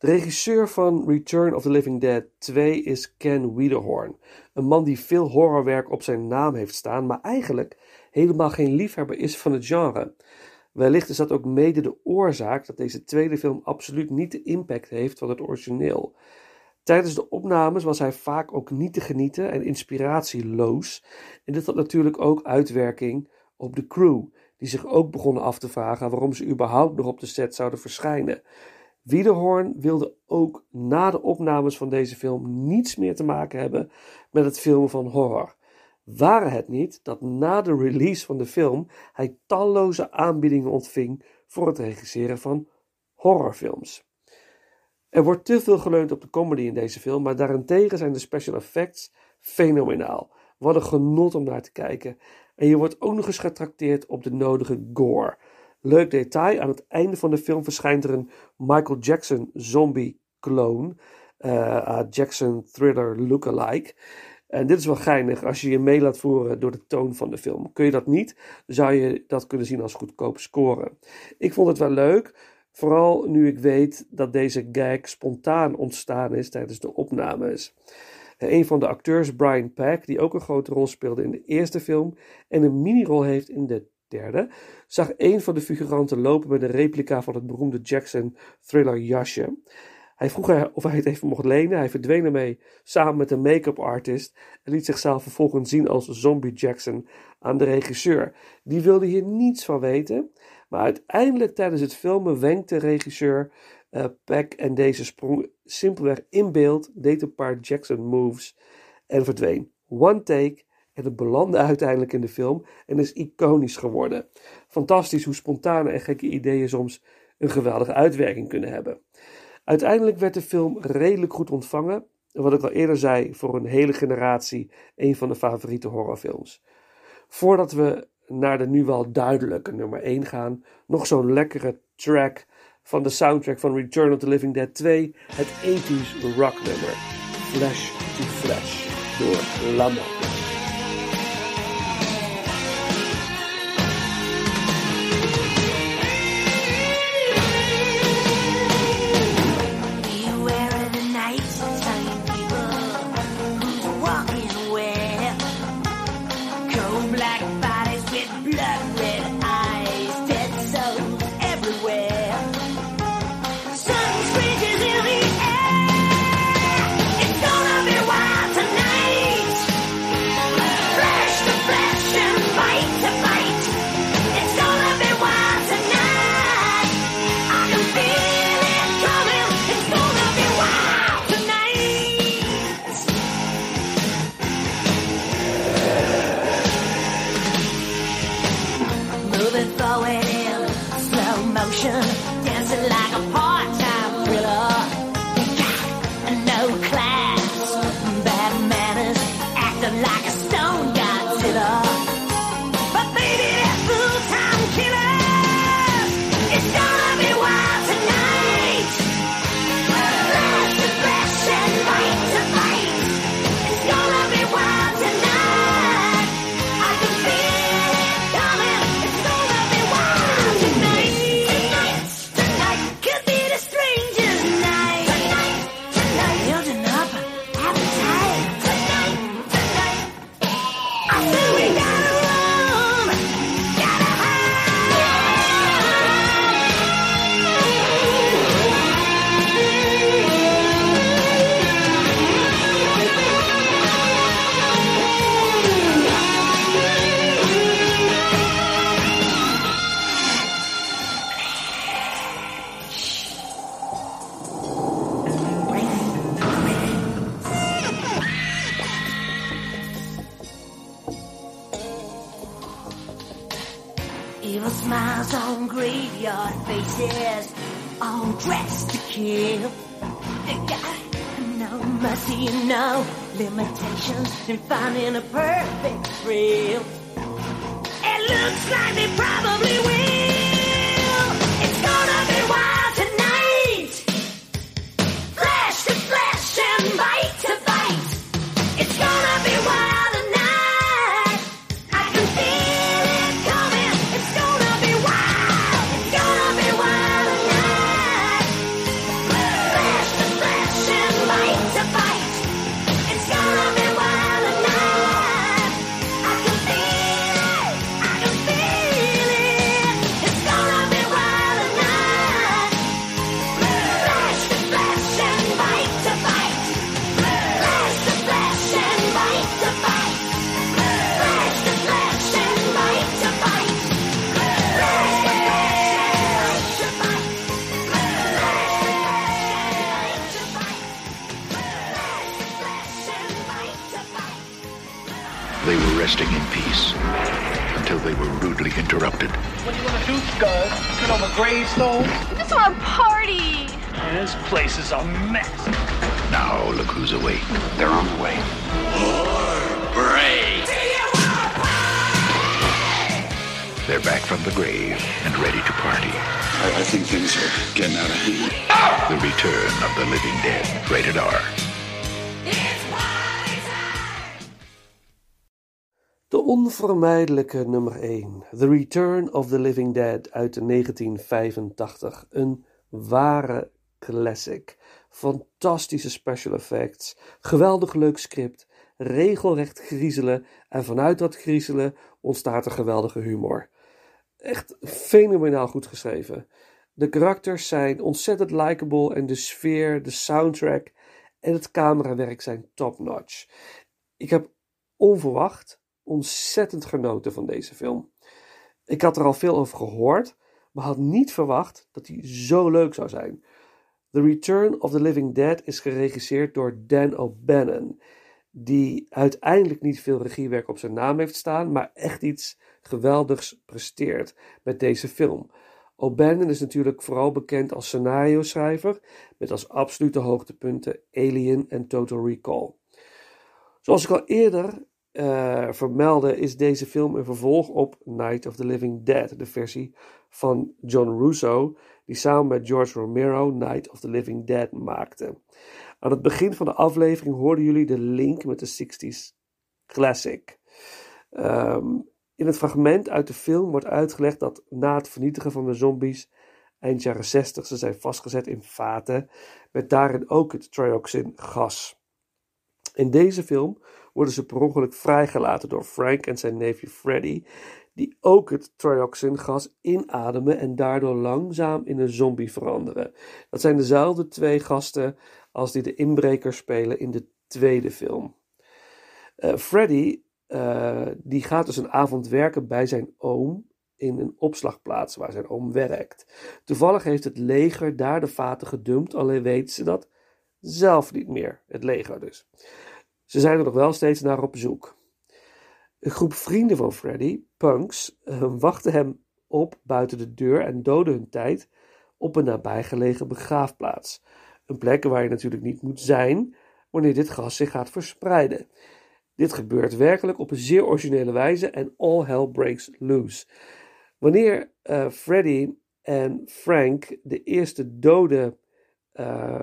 De 0.06 0.12
regisseur 0.12 0.68
van 0.68 1.04
Return 1.08 1.54
of 1.54 1.62
the 1.62 1.70
Living 1.70 2.00
Dead 2.00 2.24
2 2.38 2.82
is 2.82 3.16
Ken 3.16 3.54
Wiederhorn. 3.54 4.16
Een 4.52 4.64
man 4.64 4.84
die 4.84 5.00
veel 5.00 5.28
horrorwerk 5.28 5.90
op 5.90 6.02
zijn 6.02 6.26
naam 6.26 6.54
heeft 6.54 6.74
staan, 6.74 7.06
maar 7.06 7.20
eigenlijk 7.20 7.78
helemaal 8.10 8.50
geen 8.50 8.74
liefhebber 8.74 9.18
is 9.18 9.38
van 9.38 9.52
het 9.52 9.66
genre. 9.66 10.14
Wellicht 10.72 11.08
is 11.08 11.16
dat 11.16 11.32
ook 11.32 11.44
mede 11.44 11.80
de 11.80 11.96
oorzaak 12.04 12.66
dat 12.66 12.76
deze 12.76 13.04
tweede 13.04 13.38
film 13.38 13.60
absoluut 13.64 14.10
niet 14.10 14.32
de 14.32 14.42
impact 14.42 14.88
heeft 14.88 15.18
van 15.18 15.28
het 15.28 15.40
origineel. 15.40 16.14
Tijdens 16.82 17.14
de 17.14 17.28
opnames 17.28 17.84
was 17.84 17.98
hij 17.98 18.12
vaak 18.12 18.54
ook 18.54 18.70
niet 18.70 18.92
te 18.92 19.00
genieten 19.00 19.50
en 19.50 19.62
inspiratieloos. 19.62 21.04
En 21.44 21.52
dit 21.52 21.66
had 21.66 21.74
natuurlijk 21.74 22.20
ook 22.20 22.42
uitwerking 22.42 23.30
op 23.56 23.76
de 23.76 23.86
crew, 23.86 24.24
die 24.56 24.68
zich 24.68 24.86
ook 24.86 25.10
begonnen 25.10 25.42
af 25.42 25.58
te 25.58 25.68
vragen 25.68 26.10
waarom 26.10 26.32
ze 26.32 26.46
überhaupt 26.46 26.96
nog 26.96 27.06
op 27.06 27.20
de 27.20 27.26
set 27.26 27.54
zouden 27.54 27.78
verschijnen. 27.78 28.42
Wiederhorn 29.06 29.74
wilde 29.80 30.14
ook 30.26 30.64
na 30.70 31.10
de 31.10 31.22
opnames 31.22 31.76
van 31.76 31.88
deze 31.88 32.16
film 32.16 32.66
niets 32.66 32.96
meer 32.96 33.14
te 33.14 33.24
maken 33.24 33.60
hebben 33.60 33.90
met 34.30 34.44
het 34.44 34.58
filmen 34.58 34.90
van 34.90 35.06
horror. 35.06 35.56
Ware 36.04 36.48
het 36.48 36.68
niet 36.68 37.00
dat 37.02 37.20
na 37.20 37.62
de 37.62 37.76
release 37.76 38.26
van 38.26 38.38
de 38.38 38.46
film 38.46 38.86
hij 39.12 39.36
talloze 39.46 40.10
aanbiedingen 40.10 40.70
ontving 40.70 41.24
voor 41.46 41.66
het 41.66 41.78
regisseren 41.78 42.38
van 42.38 42.68
horrorfilms. 43.14 44.08
Er 45.08 45.24
wordt 45.24 45.44
te 45.44 45.60
veel 45.60 45.78
geleund 45.78 46.12
op 46.12 46.20
de 46.20 46.30
comedy 46.30 46.62
in 46.62 46.74
deze 46.74 47.00
film, 47.00 47.22
maar 47.22 47.36
daarentegen 47.36 47.98
zijn 47.98 48.12
de 48.12 48.18
special 48.18 48.56
effects 48.56 49.12
fenomenaal. 49.38 50.30
Wat 50.58 50.74
een 50.74 50.82
genot 50.82 51.34
om 51.34 51.44
naar 51.44 51.62
te 51.62 51.72
kijken. 51.72 52.18
En 52.54 52.66
je 52.66 52.76
wordt 52.76 53.00
ook 53.00 53.14
nog 53.14 53.26
eens 53.26 53.38
getrakteerd 53.38 54.06
op 54.06 54.22
de 54.22 54.32
nodige 54.32 54.90
gore. 54.92 55.38
Leuk 55.80 56.10
detail, 56.10 56.60
aan 56.60 56.68
het 56.68 56.86
einde 56.88 57.16
van 57.16 57.30
de 57.30 57.38
film 57.38 57.64
verschijnt 57.64 58.04
er 58.04 58.10
een 58.10 58.30
Michael 58.56 58.98
Jackson 58.98 59.50
zombie 59.54 60.20
clone. 60.40 60.94
Uh, 61.38 62.02
Jackson 62.10 62.64
thriller 62.72 63.20
lookalike. 63.20 63.94
En 64.46 64.66
dit 64.66 64.78
is 64.78 64.86
wel 64.86 64.96
geinig 64.96 65.44
als 65.44 65.60
je 65.60 65.70
je 65.70 65.78
mee 65.78 66.00
laat 66.00 66.18
voeren 66.18 66.60
door 66.60 66.70
de 66.70 66.86
toon 66.86 67.14
van 67.14 67.30
de 67.30 67.38
film. 67.38 67.72
Kun 67.72 67.84
je 67.84 67.90
dat 67.90 68.06
niet, 68.06 68.36
zou 68.66 68.92
je 68.92 69.24
dat 69.26 69.46
kunnen 69.46 69.66
zien 69.66 69.80
als 69.80 69.94
goedkoop 69.94 70.38
scoren. 70.38 70.98
Ik 71.38 71.52
vond 71.52 71.68
het 71.68 71.78
wel 71.78 71.90
leuk. 71.90 72.54
Vooral 72.72 73.24
nu 73.28 73.46
ik 73.46 73.58
weet 73.58 74.06
dat 74.10 74.32
deze 74.32 74.68
gag 74.72 75.08
spontaan 75.08 75.76
ontstaan 75.76 76.34
is 76.34 76.50
tijdens 76.50 76.78
de 76.78 76.94
opnames. 76.94 77.74
Een 78.38 78.66
van 78.66 78.80
de 78.80 78.88
acteurs, 78.88 79.36
Brian 79.36 79.72
Pack, 79.72 80.06
die 80.06 80.20
ook 80.20 80.34
een 80.34 80.40
grote 80.40 80.72
rol 80.72 80.86
speelde 80.86 81.22
in 81.22 81.30
de 81.30 81.44
eerste 81.44 81.80
film 81.80 82.14
en 82.48 82.62
een 82.62 82.82
minirol 82.82 83.22
heeft 83.22 83.48
in 83.48 83.66
de 83.66 83.86
derde, 84.08 84.48
zag 84.86 85.12
een 85.16 85.40
van 85.40 85.54
de 85.54 85.60
figuranten 85.60 86.20
lopen 86.20 86.50
met 86.50 86.62
een 86.62 86.70
replica 86.70 87.22
van 87.22 87.34
het 87.34 87.46
beroemde 87.46 87.80
Jackson 87.80 88.36
thriller 88.60 88.98
jasje. 88.98 89.56
Hij 90.16 90.30
vroeg 90.30 90.46
haar 90.46 90.70
of 90.72 90.82
hij 90.82 90.96
het 90.96 91.06
even 91.06 91.28
mocht 91.28 91.44
lenen. 91.44 91.78
Hij 91.78 91.88
verdween 91.88 92.24
ermee 92.24 92.60
samen 92.82 93.16
met 93.16 93.30
een 93.30 93.40
make-up 93.40 93.78
artist 93.78 94.36
en 94.62 94.72
liet 94.72 94.84
zichzelf 94.84 95.22
vervolgens 95.22 95.70
zien 95.70 95.88
als 95.88 96.08
Zombie 96.08 96.52
Jackson 96.52 97.08
aan 97.38 97.58
de 97.58 97.64
regisseur. 97.64 98.34
Die 98.64 98.80
wilde 98.80 99.06
hier 99.06 99.22
niets 99.22 99.64
van 99.64 99.80
weten, 99.80 100.30
maar 100.68 100.80
uiteindelijk 100.80 101.54
tijdens 101.54 101.80
het 101.80 101.94
filmen 101.94 102.40
wenkte 102.40 102.76
regisseur 102.76 103.52
uh, 103.90 104.04
Peck 104.24 104.54
en 104.54 104.74
deze 104.74 105.04
sprong 105.04 105.50
simpelweg 105.64 106.20
in 106.30 106.52
beeld, 106.52 106.90
deed 106.94 107.22
een 107.22 107.34
paar 107.34 107.58
Jackson 107.60 108.06
moves 108.06 108.56
en 109.06 109.24
verdween. 109.24 109.72
One 109.88 110.22
take 110.22 110.64
het 111.04 111.16
belandde 111.16 111.58
uiteindelijk 111.58 112.12
in 112.12 112.20
de 112.20 112.28
film 112.28 112.64
en 112.86 112.98
is 112.98 113.12
iconisch 113.12 113.76
geworden. 113.76 114.26
Fantastisch 114.68 115.24
hoe 115.24 115.34
spontane 115.34 115.90
en 115.90 116.00
gekke 116.00 116.26
ideeën 116.26 116.68
soms 116.68 117.04
een 117.38 117.50
geweldige 117.50 117.92
uitwerking 117.92 118.48
kunnen 118.48 118.70
hebben. 118.70 119.00
Uiteindelijk 119.64 120.18
werd 120.18 120.34
de 120.34 120.42
film 120.42 120.78
redelijk 120.80 121.32
goed 121.32 121.50
ontvangen. 121.50 122.04
En 122.32 122.42
wat 122.42 122.52
ik 122.52 122.62
al 122.62 122.70
eerder 122.70 122.96
zei, 122.96 123.34
voor 123.34 123.56
een 123.56 123.66
hele 123.66 123.92
generatie 123.92 124.70
een 124.96 125.16
van 125.16 125.28
de 125.28 125.34
favoriete 125.34 125.88
horrorfilms. 125.88 126.62
Voordat 127.28 127.72
we 127.72 128.06
naar 128.26 128.58
de 128.58 128.66
nu 128.66 128.84
wel 128.84 129.12
duidelijke 129.12 129.72
nummer 129.72 130.02
1 130.02 130.24
gaan, 130.24 130.64
nog 130.86 131.06
zo'n 131.06 131.32
lekkere 131.32 131.78
track 131.94 132.46
van 132.82 133.02
de 133.02 133.08
soundtrack 133.08 133.58
van 133.58 133.74
Return 133.74 134.12
of 134.12 134.18
the 134.18 134.28
Living 134.28 134.54
Dead 134.54 134.74
2, 134.74 135.14
het 135.32 135.46
80s 135.46 136.36
rock 136.36 136.54
nummer 136.54 136.94
Flash 137.52 137.90
to 138.16 138.24
Flash 138.24 138.88
door 139.18 139.74
Lama. 139.76 140.15
speaking. 164.36 164.65
Smiles 264.86 265.34
on 265.34 265.66
graveyard 265.66 266.54
faces, 266.64 267.52
all 268.00 268.32
dressed 268.34 268.90
to 268.90 268.98
kill. 269.10 269.68
They 270.46 270.54
got 270.74 270.98
no 271.58 271.82
mercy 272.04 272.46
no 272.66 273.04
limitations 273.34 274.48
in 274.48 274.58
finding 274.58 275.16
a 275.16 275.22
perfect 275.22 276.06
thrill. 276.18 276.84
It 278.12 278.20
looks 278.30 278.70
like 278.70 278.94
they 278.94 279.08
probably 279.16 279.78
will. 279.86 280.25
Are 340.42 340.64
you 340.64 340.70
gonna 340.70 340.70
do, 340.70 340.76
Scud? 340.76 340.98
Sit 341.00 341.10
on 341.10 341.20
the 341.20 341.34
gravestones? 341.34 342.38
Just 342.38 342.54
want 342.54 342.74
to 342.74 342.80
party. 342.82 343.66
This 344.12 344.34
place 344.48 344.78
is 344.78 344.92
a 344.92 345.04
mess. 345.04 345.66
Now 346.30 346.70
look 346.72 346.86
who's 346.86 347.12
awake. 347.12 347.42
They're 347.76 347.88
on 347.88 348.06
the 348.06 348.22
way. 348.22 348.36
Break! 349.94 350.66
They're 353.86 354.00
back 354.00 354.22
from 354.22 354.42
the 354.42 354.50
grave 354.50 355.00
and 355.24 355.38
ready 355.38 355.58
to 355.58 355.72
party. 355.72 356.10
I, 356.10 356.72
I 356.76 356.82
think 356.82 357.06
things 357.06 357.36
are 357.36 357.74
getting 357.74 357.96
out 357.96 358.06
of 358.06 358.16
hand. 358.16 358.52
The 359.08 359.16
Return 359.24 359.70
of 359.84 359.94
the 359.96 360.06
Living 360.06 360.34
Dead. 360.42 360.90
Rated 360.90 361.16
R. 361.16 361.65
onvermijdelijke 366.56 367.68
nummer 367.68 368.00
1. 368.00 368.44
The 368.56 368.68
Return 368.68 369.32
of 369.32 369.48
the 369.48 369.58
Living 369.58 369.94
Dead 369.94 370.30
uit 370.30 370.54
1985. 370.68 372.26
Een 372.30 372.64
ware 372.88 373.70
classic. 373.98 374.78
Fantastische 375.10 376.10
special 376.10 376.54
effects. 376.54 377.16
Geweldig 377.40 377.94
leuk 377.94 378.18
script. 378.18 378.66
Regelrecht 378.96 379.80
griezelen. 379.80 380.46
En 380.68 380.84
vanuit 380.84 381.18
dat 381.18 381.36
griezelen 381.36 381.94
ontstaat 382.20 382.66
er 382.66 382.72
geweldige 382.72 383.20
humor. 383.20 383.68
Echt 384.36 384.76
fenomenaal 384.80 385.66
goed 385.66 385.86
geschreven. 385.86 386.48
De 386.92 387.08
karakters 387.08 387.68
zijn 387.68 388.00
ontzettend 388.00 388.50
likable 388.50 389.14
en 389.14 389.26
de 389.26 389.34
sfeer, 389.34 390.02
de 390.02 390.10
soundtrack 390.10 390.92
en 391.40 391.52
het 391.52 391.70
camerawerk 391.70 392.40
zijn 392.40 392.68
top-notch. 392.74 393.46
Ik 394.16 394.30
heb 394.30 394.50
onverwacht 394.96 395.84
ontzettend 396.06 396.84
genoten 396.84 397.32
van 397.32 397.46
deze 397.46 397.74
film. 397.74 398.10
Ik 398.84 399.02
had 399.02 399.16
er 399.16 399.24
al 399.24 399.32
veel 399.32 399.56
over 399.56 399.76
gehoord, 399.76 400.36
maar 400.72 400.84
had 400.84 400.98
niet 400.98 401.32
verwacht 401.32 401.88
dat 401.92 402.06
hij 402.06 402.20
zo 402.22 402.70
leuk 402.70 402.94
zou 402.94 403.08
zijn. 403.08 403.44
The 404.10 404.20
Return 404.20 404.82
of 404.82 404.90
the 404.90 405.00
Living 405.00 405.34
Dead 405.34 405.62
is 405.64 405.80
geregisseerd 405.80 406.54
door 406.54 406.78
Dan 406.86 407.16
O'Bannon, 407.16 408.00
die 408.50 409.06
uiteindelijk 409.08 409.82
niet 409.82 410.00
veel 410.00 410.22
regiewerk 410.22 410.68
op 410.68 410.78
zijn 410.78 410.92
naam 410.92 411.18
heeft 411.18 411.34
staan, 411.34 411.72
maar 411.72 411.90
echt 411.94 412.22
iets 412.22 412.58
geweldigs 412.80 413.62
presteert 413.64 414.34
met 414.62 414.80
deze 414.80 415.08
film. 415.08 415.50
O'Bannon 415.96 416.50
is 416.50 416.60
natuurlijk 416.60 417.02
vooral 417.02 417.32
bekend 417.32 417.72
als 417.74 417.86
scenario-schrijver, 417.86 419.00
met 419.38 419.50
als 419.50 419.68
absolute 419.68 420.18
hoogtepunten 420.18 421.00
Alien 421.12 421.66
en 421.68 421.86
Total 421.86 422.26
Recall. 422.26 422.74
Zoals 423.80 424.04
ik 424.04 424.10
al 424.10 424.24
eerder 424.24 424.84
uh, 425.18 425.72
vermeldde, 425.72 426.38
is 426.38 426.56
deze 426.56 426.86
film 426.86 427.14
een 427.14 427.24
vervolg 427.24 427.68
op 427.68 427.96
Night 428.04 428.46
of 428.46 428.56
the 428.56 428.66
Living 428.66 429.04
Dead, 429.04 429.38
de 429.38 429.46
versie 429.46 429.94
van 430.28 430.72
John 430.80 431.24
Russo, 431.24 431.76
die 432.04 432.16
samen 432.16 432.46
met 432.46 432.66
George 432.66 432.98
Romero 432.98 433.50
Night 433.50 433.90
of 433.90 434.00
the 434.00 434.08
Living 434.08 434.46
Dead 434.46 434.72
maakte. 434.72 435.38
Aan 435.98 436.10
het 436.10 436.22
begin 436.22 436.54
van 436.54 436.66
de 436.66 436.74
aflevering 436.74 437.36
hoorden 437.36 437.64
jullie 437.64 437.86
de 437.86 437.98
link 437.98 438.44
met 438.44 438.58
de 438.58 438.68
60s 438.68 439.36
classic. 439.86 440.58
Um, 441.30 442.08
in 442.34 442.46
het 442.46 442.56
fragment 442.56 443.08
uit 443.08 443.26
de 443.26 443.34
film 443.34 443.70
wordt 443.70 443.86
uitgelegd 443.86 444.40
dat 444.40 444.62
na 444.68 444.96
het 444.96 445.08
vernietigen 445.08 445.52
van 445.52 445.66
de 445.66 445.74
zombies 445.74 446.30
eind 446.78 447.02
jaren 447.02 447.24
60 447.24 447.66
ze 447.66 447.76
zijn 447.76 448.00
vastgezet 448.00 448.46
in 448.46 448.62
vaten 448.62 449.30
met 449.72 449.90
daarin 449.90 450.30
ook 450.30 450.52
het 450.52 450.72
trioxin 450.72 451.32
gas. 451.36 452.00
In 452.94 453.10
deze 453.10 453.42
film 453.42 453.82
worden 454.16 454.34
ze 454.34 454.46
per 454.46 454.60
ongeluk 454.60 454.94
vrijgelaten 454.94 455.68
door 455.68 455.82
Frank 455.82 456.26
en 456.26 456.38
zijn 456.38 456.56
neefje 456.56 456.86
Freddy, 456.86 457.42
die 457.94 458.16
ook 458.20 458.50
het 458.50 458.78
trioxin 458.78 459.38
gas 459.38 459.76
inademen 459.80 460.58
en 460.58 460.76
daardoor 460.76 461.14
langzaam 461.14 461.82
in 461.84 461.98
een 461.98 462.08
zombie 462.08 462.52
veranderen. 462.52 463.12
Dat 463.50 463.60
zijn 463.60 463.76
dezelfde 463.76 464.28
twee 464.28 464.60
gasten 464.60 465.16
als 465.52 465.72
die 465.72 465.82
de 465.82 465.94
inbreker 465.94 466.52
spelen 466.52 466.98
in 466.98 467.10
de 467.10 467.26
tweede 467.46 467.90
film. 467.90 468.36
Uh, 469.36 469.56
Freddy 469.56 470.22
uh, 470.48 471.06
die 471.16 471.42
gaat 471.42 471.66
dus 471.66 471.76
een 471.76 471.90
avond 471.90 472.28
werken 472.28 472.66
bij 472.66 472.86
zijn 472.86 473.14
oom 473.18 473.66
in 473.96 474.18
een 474.18 474.34
opslagplaats 474.38 475.16
waar 475.16 475.32
zijn 475.32 475.48
oom 475.48 475.72
werkt. 475.72 476.26
Toevallig 476.64 477.02
heeft 477.02 477.24
het 477.24 477.38
leger 477.38 477.96
daar 477.96 478.20
de 478.20 478.26
vaten 478.26 478.66
gedumpt, 478.66 479.14
alleen 479.14 479.42
weten 479.42 479.74
ze 479.74 479.84
dat 479.84 480.08
zelf 480.60 481.12
niet 481.12 481.28
meer, 481.28 481.62
het 481.66 481.84
leger 481.84 482.20
dus. 482.20 482.48
Ze 483.26 483.40
zijn 483.40 483.58
er 483.58 483.64
nog 483.64 483.74
wel 483.74 483.92
steeds 483.92 484.20
naar 484.20 484.42
op 484.42 484.56
zoek. 484.56 484.96
Een 485.98 486.10
groep 486.10 486.32
vrienden 486.32 486.76
van 486.76 486.92
Freddy, 486.92 487.40
punks, 487.56 488.18
uh, 488.24 488.54
wachten 488.58 488.92
hem 488.92 489.24
op 489.46 489.80
buiten 489.82 490.18
de 490.18 490.34
deur 490.34 490.60
en 490.60 490.82
doden 490.82 491.14
hun 491.14 491.28
tijd 491.28 491.68
op 492.16 492.36
een 492.36 492.44
nabijgelegen 492.44 493.28
begraafplaats. 493.28 494.22
Een 494.66 494.78
plek 494.78 495.04
waar 495.04 495.22
je 495.22 495.28
natuurlijk 495.28 495.62
niet 495.62 495.82
moet 495.82 496.00
zijn 496.00 496.56
wanneer 496.90 497.14
dit 497.14 497.30
gas 497.30 497.56
zich 497.56 497.70
gaat 497.70 497.90
verspreiden. 497.90 498.68
Dit 499.34 499.52
gebeurt 499.52 499.96
werkelijk 499.96 500.38
op 500.38 500.50
een 500.50 500.56
zeer 500.56 500.86
originele 500.86 501.32
wijze 501.32 501.70
en 501.70 501.94
all 501.96 502.24
hell 502.24 502.46
breaks 502.46 502.90
loose. 502.98 503.46
Wanneer 504.18 504.72
uh, 504.84 505.10
Freddy 505.10 505.70
en 506.02 506.42
Frank 506.46 507.16
de 507.22 507.42
eerste 507.42 507.98
dode 507.98 508.56
uh, 509.14 509.62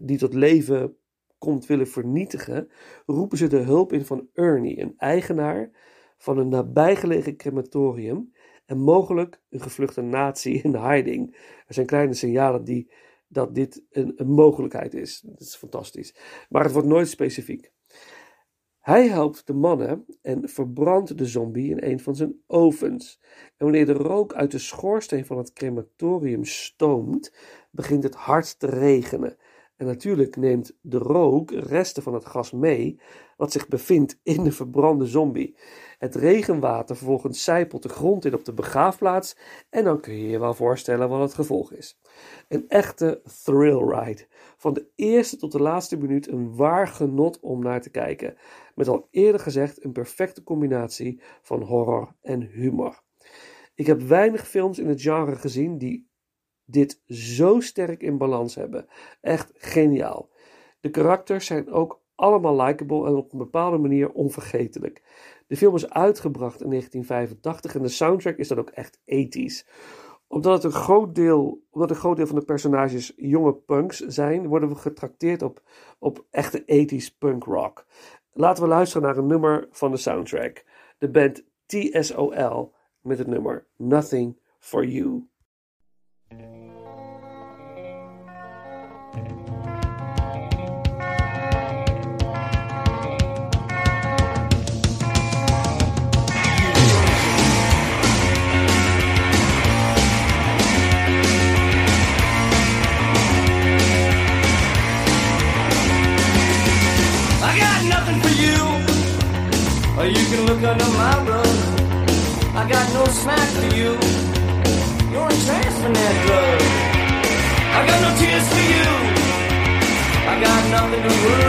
die 0.00 0.18
tot 0.18 0.34
leven 0.34 0.96
komt 1.38 1.66
willen 1.66 1.88
vernietigen, 1.88 2.68
roepen 3.06 3.38
ze 3.38 3.46
de 3.46 3.58
hulp 3.58 3.92
in 3.92 4.04
van 4.04 4.28
Ernie, 4.32 4.80
een 4.80 4.94
eigenaar 4.96 5.70
van 6.16 6.38
een 6.38 6.48
nabijgelegen 6.48 7.36
crematorium 7.36 8.32
en 8.66 8.78
mogelijk 8.78 9.40
een 9.50 9.60
gevluchte 9.60 10.00
nazi 10.02 10.60
in 10.62 10.76
hiding. 10.76 11.36
Er 11.66 11.74
zijn 11.74 11.86
kleine 11.86 12.14
signalen 12.14 12.64
die, 12.64 12.90
dat 13.28 13.54
dit 13.54 13.84
een, 13.90 14.12
een 14.16 14.30
mogelijkheid 14.30 14.94
is. 14.94 15.20
Dat 15.20 15.40
is 15.40 15.56
fantastisch. 15.56 16.14
Maar 16.48 16.62
het 16.62 16.72
wordt 16.72 16.88
nooit 16.88 17.08
specifiek. 17.08 17.72
Hij 18.88 19.08
helpt 19.08 19.46
de 19.46 19.52
mannen 19.52 20.04
en 20.22 20.48
verbrandt 20.48 21.18
de 21.18 21.26
zombie 21.26 21.70
in 21.70 21.90
een 21.90 22.00
van 22.00 22.16
zijn 22.16 22.34
ovens. 22.46 23.20
En 23.56 23.64
wanneer 23.64 23.86
de 23.86 23.92
rook 23.92 24.34
uit 24.34 24.50
de 24.50 24.58
schoorsteen 24.58 25.26
van 25.26 25.38
het 25.38 25.52
crematorium 25.52 26.44
stoomt, 26.44 27.34
begint 27.70 28.02
het 28.02 28.14
hard 28.14 28.58
te 28.58 28.66
regenen. 28.66 29.36
En 29.78 29.86
natuurlijk 29.86 30.36
neemt 30.36 30.78
de 30.80 30.98
rook 30.98 31.50
resten 31.50 32.02
van 32.02 32.14
het 32.14 32.26
gas 32.26 32.52
mee, 32.52 33.00
wat 33.36 33.52
zich 33.52 33.68
bevindt 33.68 34.20
in 34.22 34.44
de 34.44 34.52
verbrande 34.52 35.06
zombie. 35.06 35.56
Het 35.98 36.14
regenwater 36.14 36.96
vervolgens 36.96 37.44
zijpelt 37.44 37.82
de 37.82 37.88
grond 37.88 38.24
in 38.24 38.34
op 38.34 38.44
de 38.44 38.52
begraafplaats 38.52 39.36
en 39.70 39.84
dan 39.84 40.00
kun 40.00 40.14
je 40.14 40.28
je 40.28 40.38
wel 40.38 40.54
voorstellen 40.54 41.08
wat 41.08 41.20
het 41.20 41.34
gevolg 41.34 41.72
is. 41.72 42.00
Een 42.48 42.68
echte 42.68 43.22
thrill 43.44 43.78
ride. 43.78 44.26
Van 44.56 44.72
de 44.74 44.86
eerste 44.94 45.36
tot 45.36 45.52
de 45.52 45.62
laatste 45.62 45.96
minuut 45.96 46.28
een 46.28 46.56
waar 46.56 46.88
genot 46.88 47.40
om 47.40 47.62
naar 47.62 47.82
te 47.82 47.90
kijken. 47.90 48.36
Met 48.74 48.88
al 48.88 49.08
eerder 49.10 49.40
gezegd 49.40 49.84
een 49.84 49.92
perfecte 49.92 50.42
combinatie 50.42 51.20
van 51.42 51.62
horror 51.62 52.14
en 52.20 52.40
humor. 52.40 53.02
Ik 53.74 53.86
heb 53.86 54.00
weinig 54.00 54.48
films 54.48 54.78
in 54.78 54.88
het 54.88 55.02
genre 55.02 55.36
gezien 55.36 55.78
die 55.78 56.07
dit 56.70 57.00
zo 57.06 57.60
sterk 57.60 58.02
in 58.02 58.18
balans 58.18 58.54
hebben. 58.54 58.86
Echt 59.20 59.52
geniaal. 59.54 60.28
De 60.80 60.90
karakters 60.90 61.46
zijn 61.46 61.70
ook 61.70 62.00
allemaal 62.14 62.60
likable 62.62 63.06
en 63.06 63.14
op 63.14 63.32
een 63.32 63.38
bepaalde 63.38 63.78
manier 63.78 64.12
onvergetelijk. 64.12 65.02
De 65.46 65.56
film 65.56 65.74
is 65.74 65.90
uitgebracht 65.90 66.62
in 66.62 66.70
1985 66.70 67.74
en 67.74 67.82
de 67.82 67.88
soundtrack 67.88 68.36
is 68.36 68.48
dan 68.48 68.58
ook 68.58 68.70
echt 68.70 69.00
ethisch. 69.04 69.66
Omdat, 70.26 70.62
het 70.62 70.64
een 70.64 70.80
groot 70.80 71.14
deel, 71.14 71.62
omdat 71.70 71.90
een 71.90 71.96
groot 71.96 72.16
deel 72.16 72.26
van 72.26 72.38
de 72.38 72.44
personages 72.44 73.12
jonge 73.16 73.54
punks 73.54 73.98
zijn, 73.98 74.46
worden 74.46 74.68
we 74.68 74.74
getrakteerd 74.74 75.42
op, 75.42 75.62
op 75.98 76.26
echte 76.30 76.64
ethisch 76.64 77.14
punk 77.14 77.44
rock. 77.44 77.86
Laten 78.32 78.62
we 78.62 78.68
luisteren 78.68 79.06
naar 79.06 79.16
een 79.16 79.26
nummer 79.26 79.68
van 79.70 79.90
de 79.90 79.96
soundtrack. 79.96 80.64
De 80.98 81.10
band 81.10 81.44
TSOL 81.66 82.74
met 83.00 83.18
het 83.18 83.26
nummer 83.26 83.66
Nothing 83.76 84.38
for 84.58 84.86
You. 84.86 85.28
Or 86.30 86.36
you 110.06 110.24
can 110.26 110.46
look 110.46 110.62
under 110.62 110.84
my 110.84 111.24
rug. 111.26 111.46
I 112.54 112.68
got 112.68 112.92
no 112.92 113.04
smack 113.06 113.48
for 113.48 113.74
you. 113.74 114.27
You're 115.10 115.24
a 115.24 115.38
transfernet 115.46 116.14
drug. 116.26 116.60
I 117.76 117.86
got 117.88 117.98
no 118.04 118.10
tears 118.20 118.46
for 118.52 118.64
you. 118.72 118.88
I 120.28 120.34
got 120.44 120.60
nothing 120.70 121.02
to 121.02 121.12
worry 121.24 121.47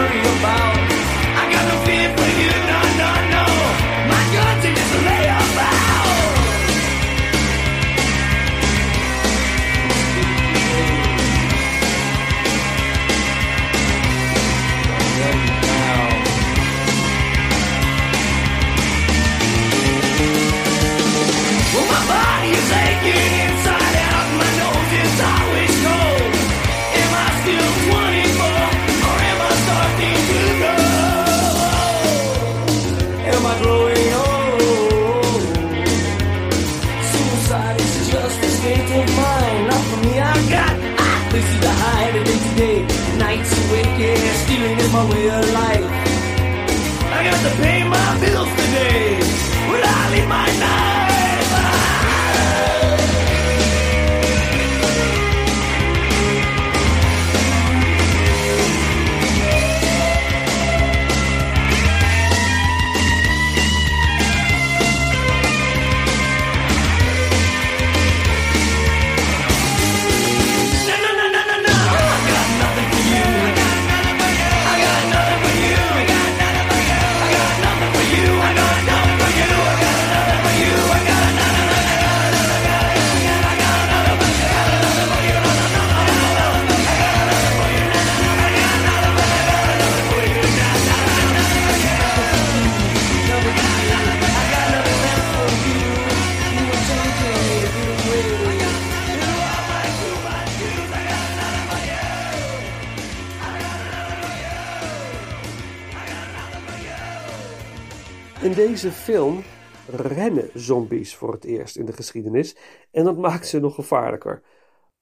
deze 108.66 108.92
film 108.92 109.42
rennen 109.88 110.50
zombies 110.54 111.16
voor 111.16 111.32
het 111.32 111.44
eerst 111.44 111.78
in 111.78 111.86
de 111.86 111.94
geschiedenis 111.94 112.56
en 112.92 113.04
dat 113.04 113.18
maakt 113.18 113.48
ze 113.48 113.60
nog 113.60 113.76
gevaarlijker. 113.76 114.44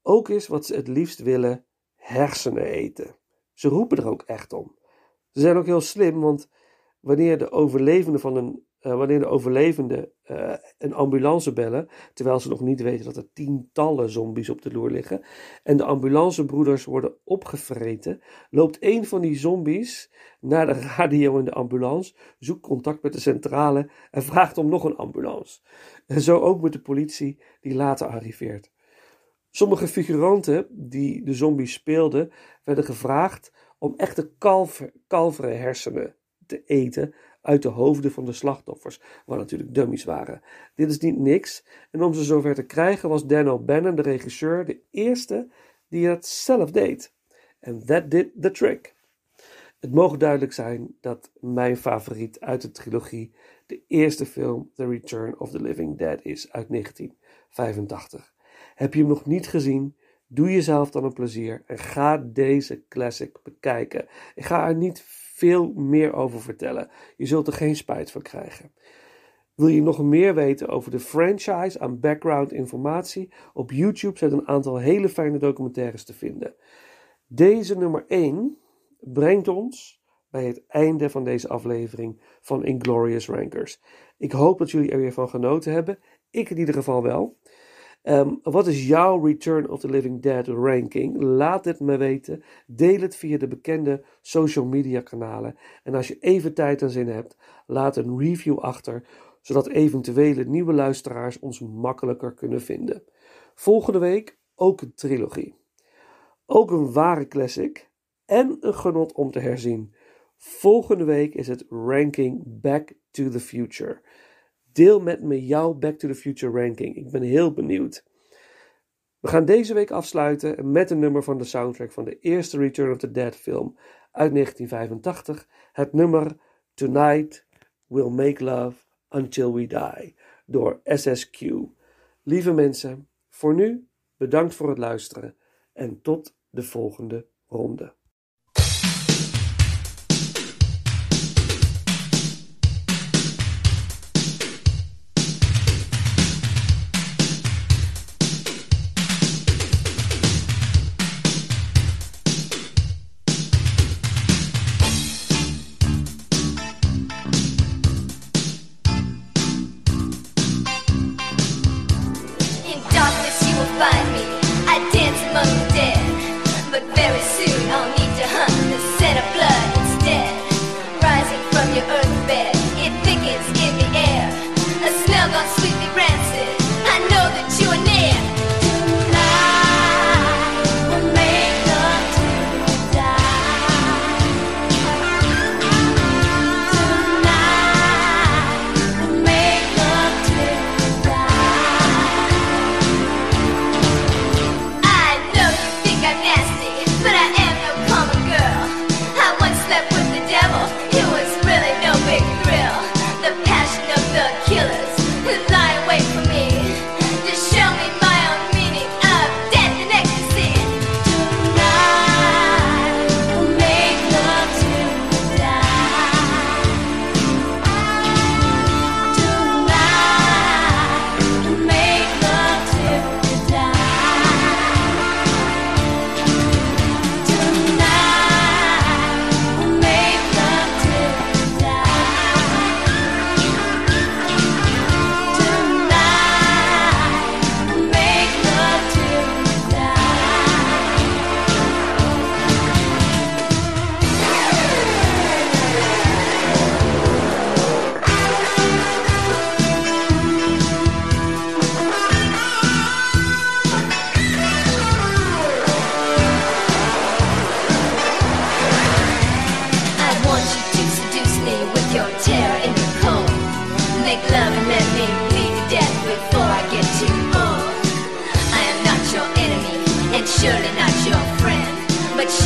Ook 0.01 0.29
is 0.29 0.47
wat 0.47 0.65
ze 0.65 0.75
het 0.75 0.87
liefst 0.87 1.19
willen 1.19 1.65
hersenen 1.95 2.63
eten. 2.63 3.15
Ze 3.53 3.67
roepen 3.67 3.97
er 3.97 4.07
ook 4.07 4.21
echt 4.21 4.53
om. 4.53 4.77
Ze 5.29 5.39
zijn 5.39 5.57
ook 5.57 5.65
heel 5.65 5.81
slim, 5.81 6.19
want 6.19 6.49
wanneer 6.99 7.37
de 7.37 7.51
overlevenden 7.51 8.21
van 8.21 8.35
een 8.35 8.66
eh, 8.87 8.97
wanneer 8.97 9.19
de 9.19 9.27
overlevenden 9.27 10.11
eh, 10.23 10.53
een 10.77 10.93
ambulance 10.93 11.53
bellen, 11.53 11.87
terwijl 12.13 12.39
ze 12.39 12.49
nog 12.49 12.61
niet 12.61 12.81
weten 12.81 13.05
dat 13.05 13.17
er 13.17 13.33
tientallen 13.33 14.09
zombies 14.09 14.49
op 14.49 14.61
de 14.61 14.71
loer 14.71 14.91
liggen, 14.91 15.21
en 15.63 15.77
de 15.77 15.83
ambulancebroeders 15.83 16.85
worden 16.85 17.13
opgevreten, 17.23 18.21
loopt 18.49 18.77
een 18.79 19.05
van 19.05 19.21
die 19.21 19.35
zombies 19.35 20.11
naar 20.39 20.65
de 20.65 20.73
radio 20.97 21.37
in 21.37 21.45
de 21.45 21.53
ambulance, 21.53 22.15
zoekt 22.39 22.61
contact 22.61 23.01
met 23.01 23.13
de 23.13 23.19
centrale 23.19 23.89
en 24.11 24.23
vraagt 24.23 24.57
om 24.57 24.69
nog 24.69 24.83
een 24.83 24.95
ambulance. 24.95 25.59
En 26.05 26.21
zo 26.21 26.39
ook 26.39 26.61
met 26.61 26.73
de 26.73 26.81
politie 26.81 27.41
die 27.61 27.75
later 27.75 28.07
arriveert. 28.07 28.71
Sommige 29.49 29.87
figuranten 29.87 30.67
die 30.69 31.23
de 31.23 31.33
zombies 31.33 31.73
speelden, 31.73 32.31
werden 32.63 32.83
gevraagd 32.83 33.53
om 33.77 33.93
echte 33.95 34.31
kalver, 34.37 34.91
kalveren 35.07 35.59
hersenen 35.59 36.15
te 36.45 36.63
eten 36.63 37.13
uit 37.47 37.61
de 37.61 37.67
hoofden 37.67 38.11
van 38.11 38.25
de 38.25 38.33
slachtoffers, 38.33 39.01
wat 39.25 39.37
natuurlijk 39.37 39.73
dummies 39.73 40.03
waren. 40.03 40.41
Dit 40.75 40.89
is 40.89 40.97
niet 40.97 41.17
niks, 41.17 41.65
en 41.91 42.03
om 42.03 42.13
ze 42.13 42.23
zover 42.23 42.55
te 42.55 42.65
krijgen 42.65 43.09
was 43.09 43.25
Dan 43.25 43.49
O'Bannon, 43.49 43.95
de 43.95 44.01
regisseur, 44.01 44.65
de 44.65 44.79
eerste 44.91 45.47
die 45.87 46.07
het 46.07 46.25
zelf 46.25 46.71
deed. 46.71 47.13
En 47.59 47.85
that 47.85 48.11
did 48.11 48.29
the 48.41 48.51
trick. 48.51 48.95
Het 49.79 49.93
mogen 49.93 50.19
duidelijk 50.19 50.53
zijn 50.53 50.95
dat 51.01 51.31
mijn 51.39 51.77
favoriet 51.77 52.39
uit 52.39 52.61
de 52.61 52.71
trilogie 52.71 53.33
de 53.65 53.81
eerste 53.87 54.25
film 54.25 54.71
The 54.75 54.87
Return 54.87 55.39
of 55.39 55.51
the 55.51 55.61
Living 55.61 55.97
Dead 55.97 56.19
is 56.23 56.51
uit 56.51 56.69
1985. 56.69 58.33
Heb 58.75 58.93
je 58.93 58.99
hem 58.99 59.09
nog 59.09 59.25
niet 59.25 59.47
gezien? 59.47 59.95
Doe 60.27 60.51
jezelf 60.51 60.91
dan 60.91 61.03
een 61.03 61.13
plezier 61.13 61.63
en 61.65 61.77
ga 61.77 62.17
deze 62.17 62.83
classic 62.87 63.39
bekijken. 63.43 64.07
Ik 64.35 64.45
ga 64.45 64.67
er 64.67 64.75
niet 64.75 65.01
veel 65.37 65.73
meer 65.73 66.13
over 66.13 66.41
vertellen. 66.41 66.89
Je 67.17 67.25
zult 67.25 67.47
er 67.47 67.53
geen 67.53 67.75
spijt 67.75 68.11
van 68.11 68.21
krijgen. 68.21 68.71
Wil 69.55 69.67
je 69.67 69.81
nog 69.81 70.03
meer 70.03 70.35
weten 70.35 70.67
over 70.67 70.91
de 70.91 70.99
franchise 70.99 71.79
aan 71.79 71.99
background 71.99 72.51
informatie? 72.51 73.33
Op 73.53 73.71
YouTube 73.71 74.17
zijn 74.17 74.31
een 74.31 74.47
aantal 74.47 74.77
hele 74.77 75.09
fijne 75.09 75.37
documentaires 75.37 76.03
te 76.03 76.13
vinden. 76.13 76.55
Deze 77.27 77.77
nummer 77.77 78.05
1 78.07 78.57
brengt 78.99 79.47
ons 79.47 80.03
bij 80.29 80.45
het 80.45 80.63
einde 80.67 81.09
van 81.09 81.23
deze 81.23 81.47
aflevering 81.47 82.21
van 82.41 82.65
Inglorious 82.65 83.27
Rankers. 83.27 83.81
Ik 84.17 84.31
hoop 84.31 84.57
dat 84.57 84.71
jullie 84.71 84.91
er 84.91 84.99
weer 84.99 85.13
van 85.13 85.29
genoten 85.29 85.73
hebben. 85.73 85.99
Ik 86.29 86.49
in 86.49 86.57
ieder 86.57 86.73
geval 86.73 87.03
wel. 87.03 87.37
Ehm, 88.01 88.35
wat 88.43 88.67
is 88.67 88.87
jouw 88.87 89.25
Return 89.25 89.69
of 89.69 89.79
the 89.79 89.89
Living 89.89 90.21
Dead 90.21 90.47
ranking? 90.47 91.21
Laat 91.21 91.65
het 91.65 91.79
me 91.79 91.97
weten. 91.97 92.43
Deel 92.65 93.01
het 93.01 93.15
via 93.15 93.37
de 93.37 93.47
bekende 93.47 94.03
social 94.21 94.65
media 94.65 95.01
kanalen. 95.01 95.55
En 95.83 95.95
als 95.95 96.07
je 96.07 96.19
even 96.19 96.53
tijd 96.53 96.81
en 96.81 96.89
zin 96.89 97.07
hebt, 97.07 97.37
laat 97.65 97.97
een 97.97 98.19
review 98.19 98.59
achter, 98.59 99.07
zodat 99.41 99.67
eventuele 99.67 100.43
nieuwe 100.43 100.73
luisteraars 100.73 101.39
ons 101.39 101.59
makkelijker 101.59 102.33
kunnen 102.33 102.61
vinden. 102.61 103.03
Volgende 103.55 103.99
week 103.99 104.37
ook 104.55 104.81
een 104.81 104.93
trilogie. 104.93 105.55
Ook 106.45 106.71
een 106.71 106.91
ware 106.91 107.27
classic 107.27 107.89
en 108.25 108.57
een 108.59 108.73
genot 108.73 109.13
om 109.13 109.31
te 109.31 109.39
herzien. 109.39 109.93
Volgende 110.37 111.03
week 111.03 111.35
is 111.35 111.47
het 111.47 111.65
ranking 111.69 112.43
Back 112.45 112.93
to 113.11 113.29
the 113.29 113.39
Future. 113.39 114.01
Deel 114.77 114.99
met 114.99 115.21
me 115.21 115.45
jouw 115.45 115.73
Back 115.73 115.97
to 115.97 116.07
the 116.07 116.15
Future 116.15 116.61
ranking. 116.61 116.95
Ik 116.95 117.11
ben 117.11 117.21
heel 117.21 117.53
benieuwd. 117.53 118.03
We 119.19 119.27
gaan 119.27 119.45
deze 119.45 119.73
week 119.73 119.91
afsluiten 119.91 120.71
met 120.71 120.89
een 120.89 120.99
nummer 120.99 121.23
van 121.23 121.37
de 121.37 121.43
soundtrack 121.43 121.91
van 121.91 122.05
de 122.05 122.19
eerste 122.19 122.57
Return 122.57 122.91
of 122.91 122.97
the 122.97 123.11
Dead 123.11 123.35
film 123.35 123.77
uit 124.11 124.31
1985. 124.31 125.47
Het 125.71 125.93
nummer 125.93 126.37
Tonight 126.73 127.45
We'll 127.87 128.09
Make 128.09 128.43
Love 128.43 128.77
Until 129.09 129.53
We 129.53 129.67
Die 129.67 130.15
door 130.45 130.79
SSQ. 130.83 131.41
Lieve 132.23 132.53
mensen, 132.53 133.07
voor 133.29 133.53
nu 133.53 133.87
bedankt 134.17 134.55
voor 134.55 134.69
het 134.69 134.77
luisteren 134.77 135.35
en 135.73 136.01
tot 136.01 136.35
de 136.49 136.63
volgende 136.63 137.25
ronde. 137.47 137.96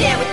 share 0.02 0.18
with 0.18 0.31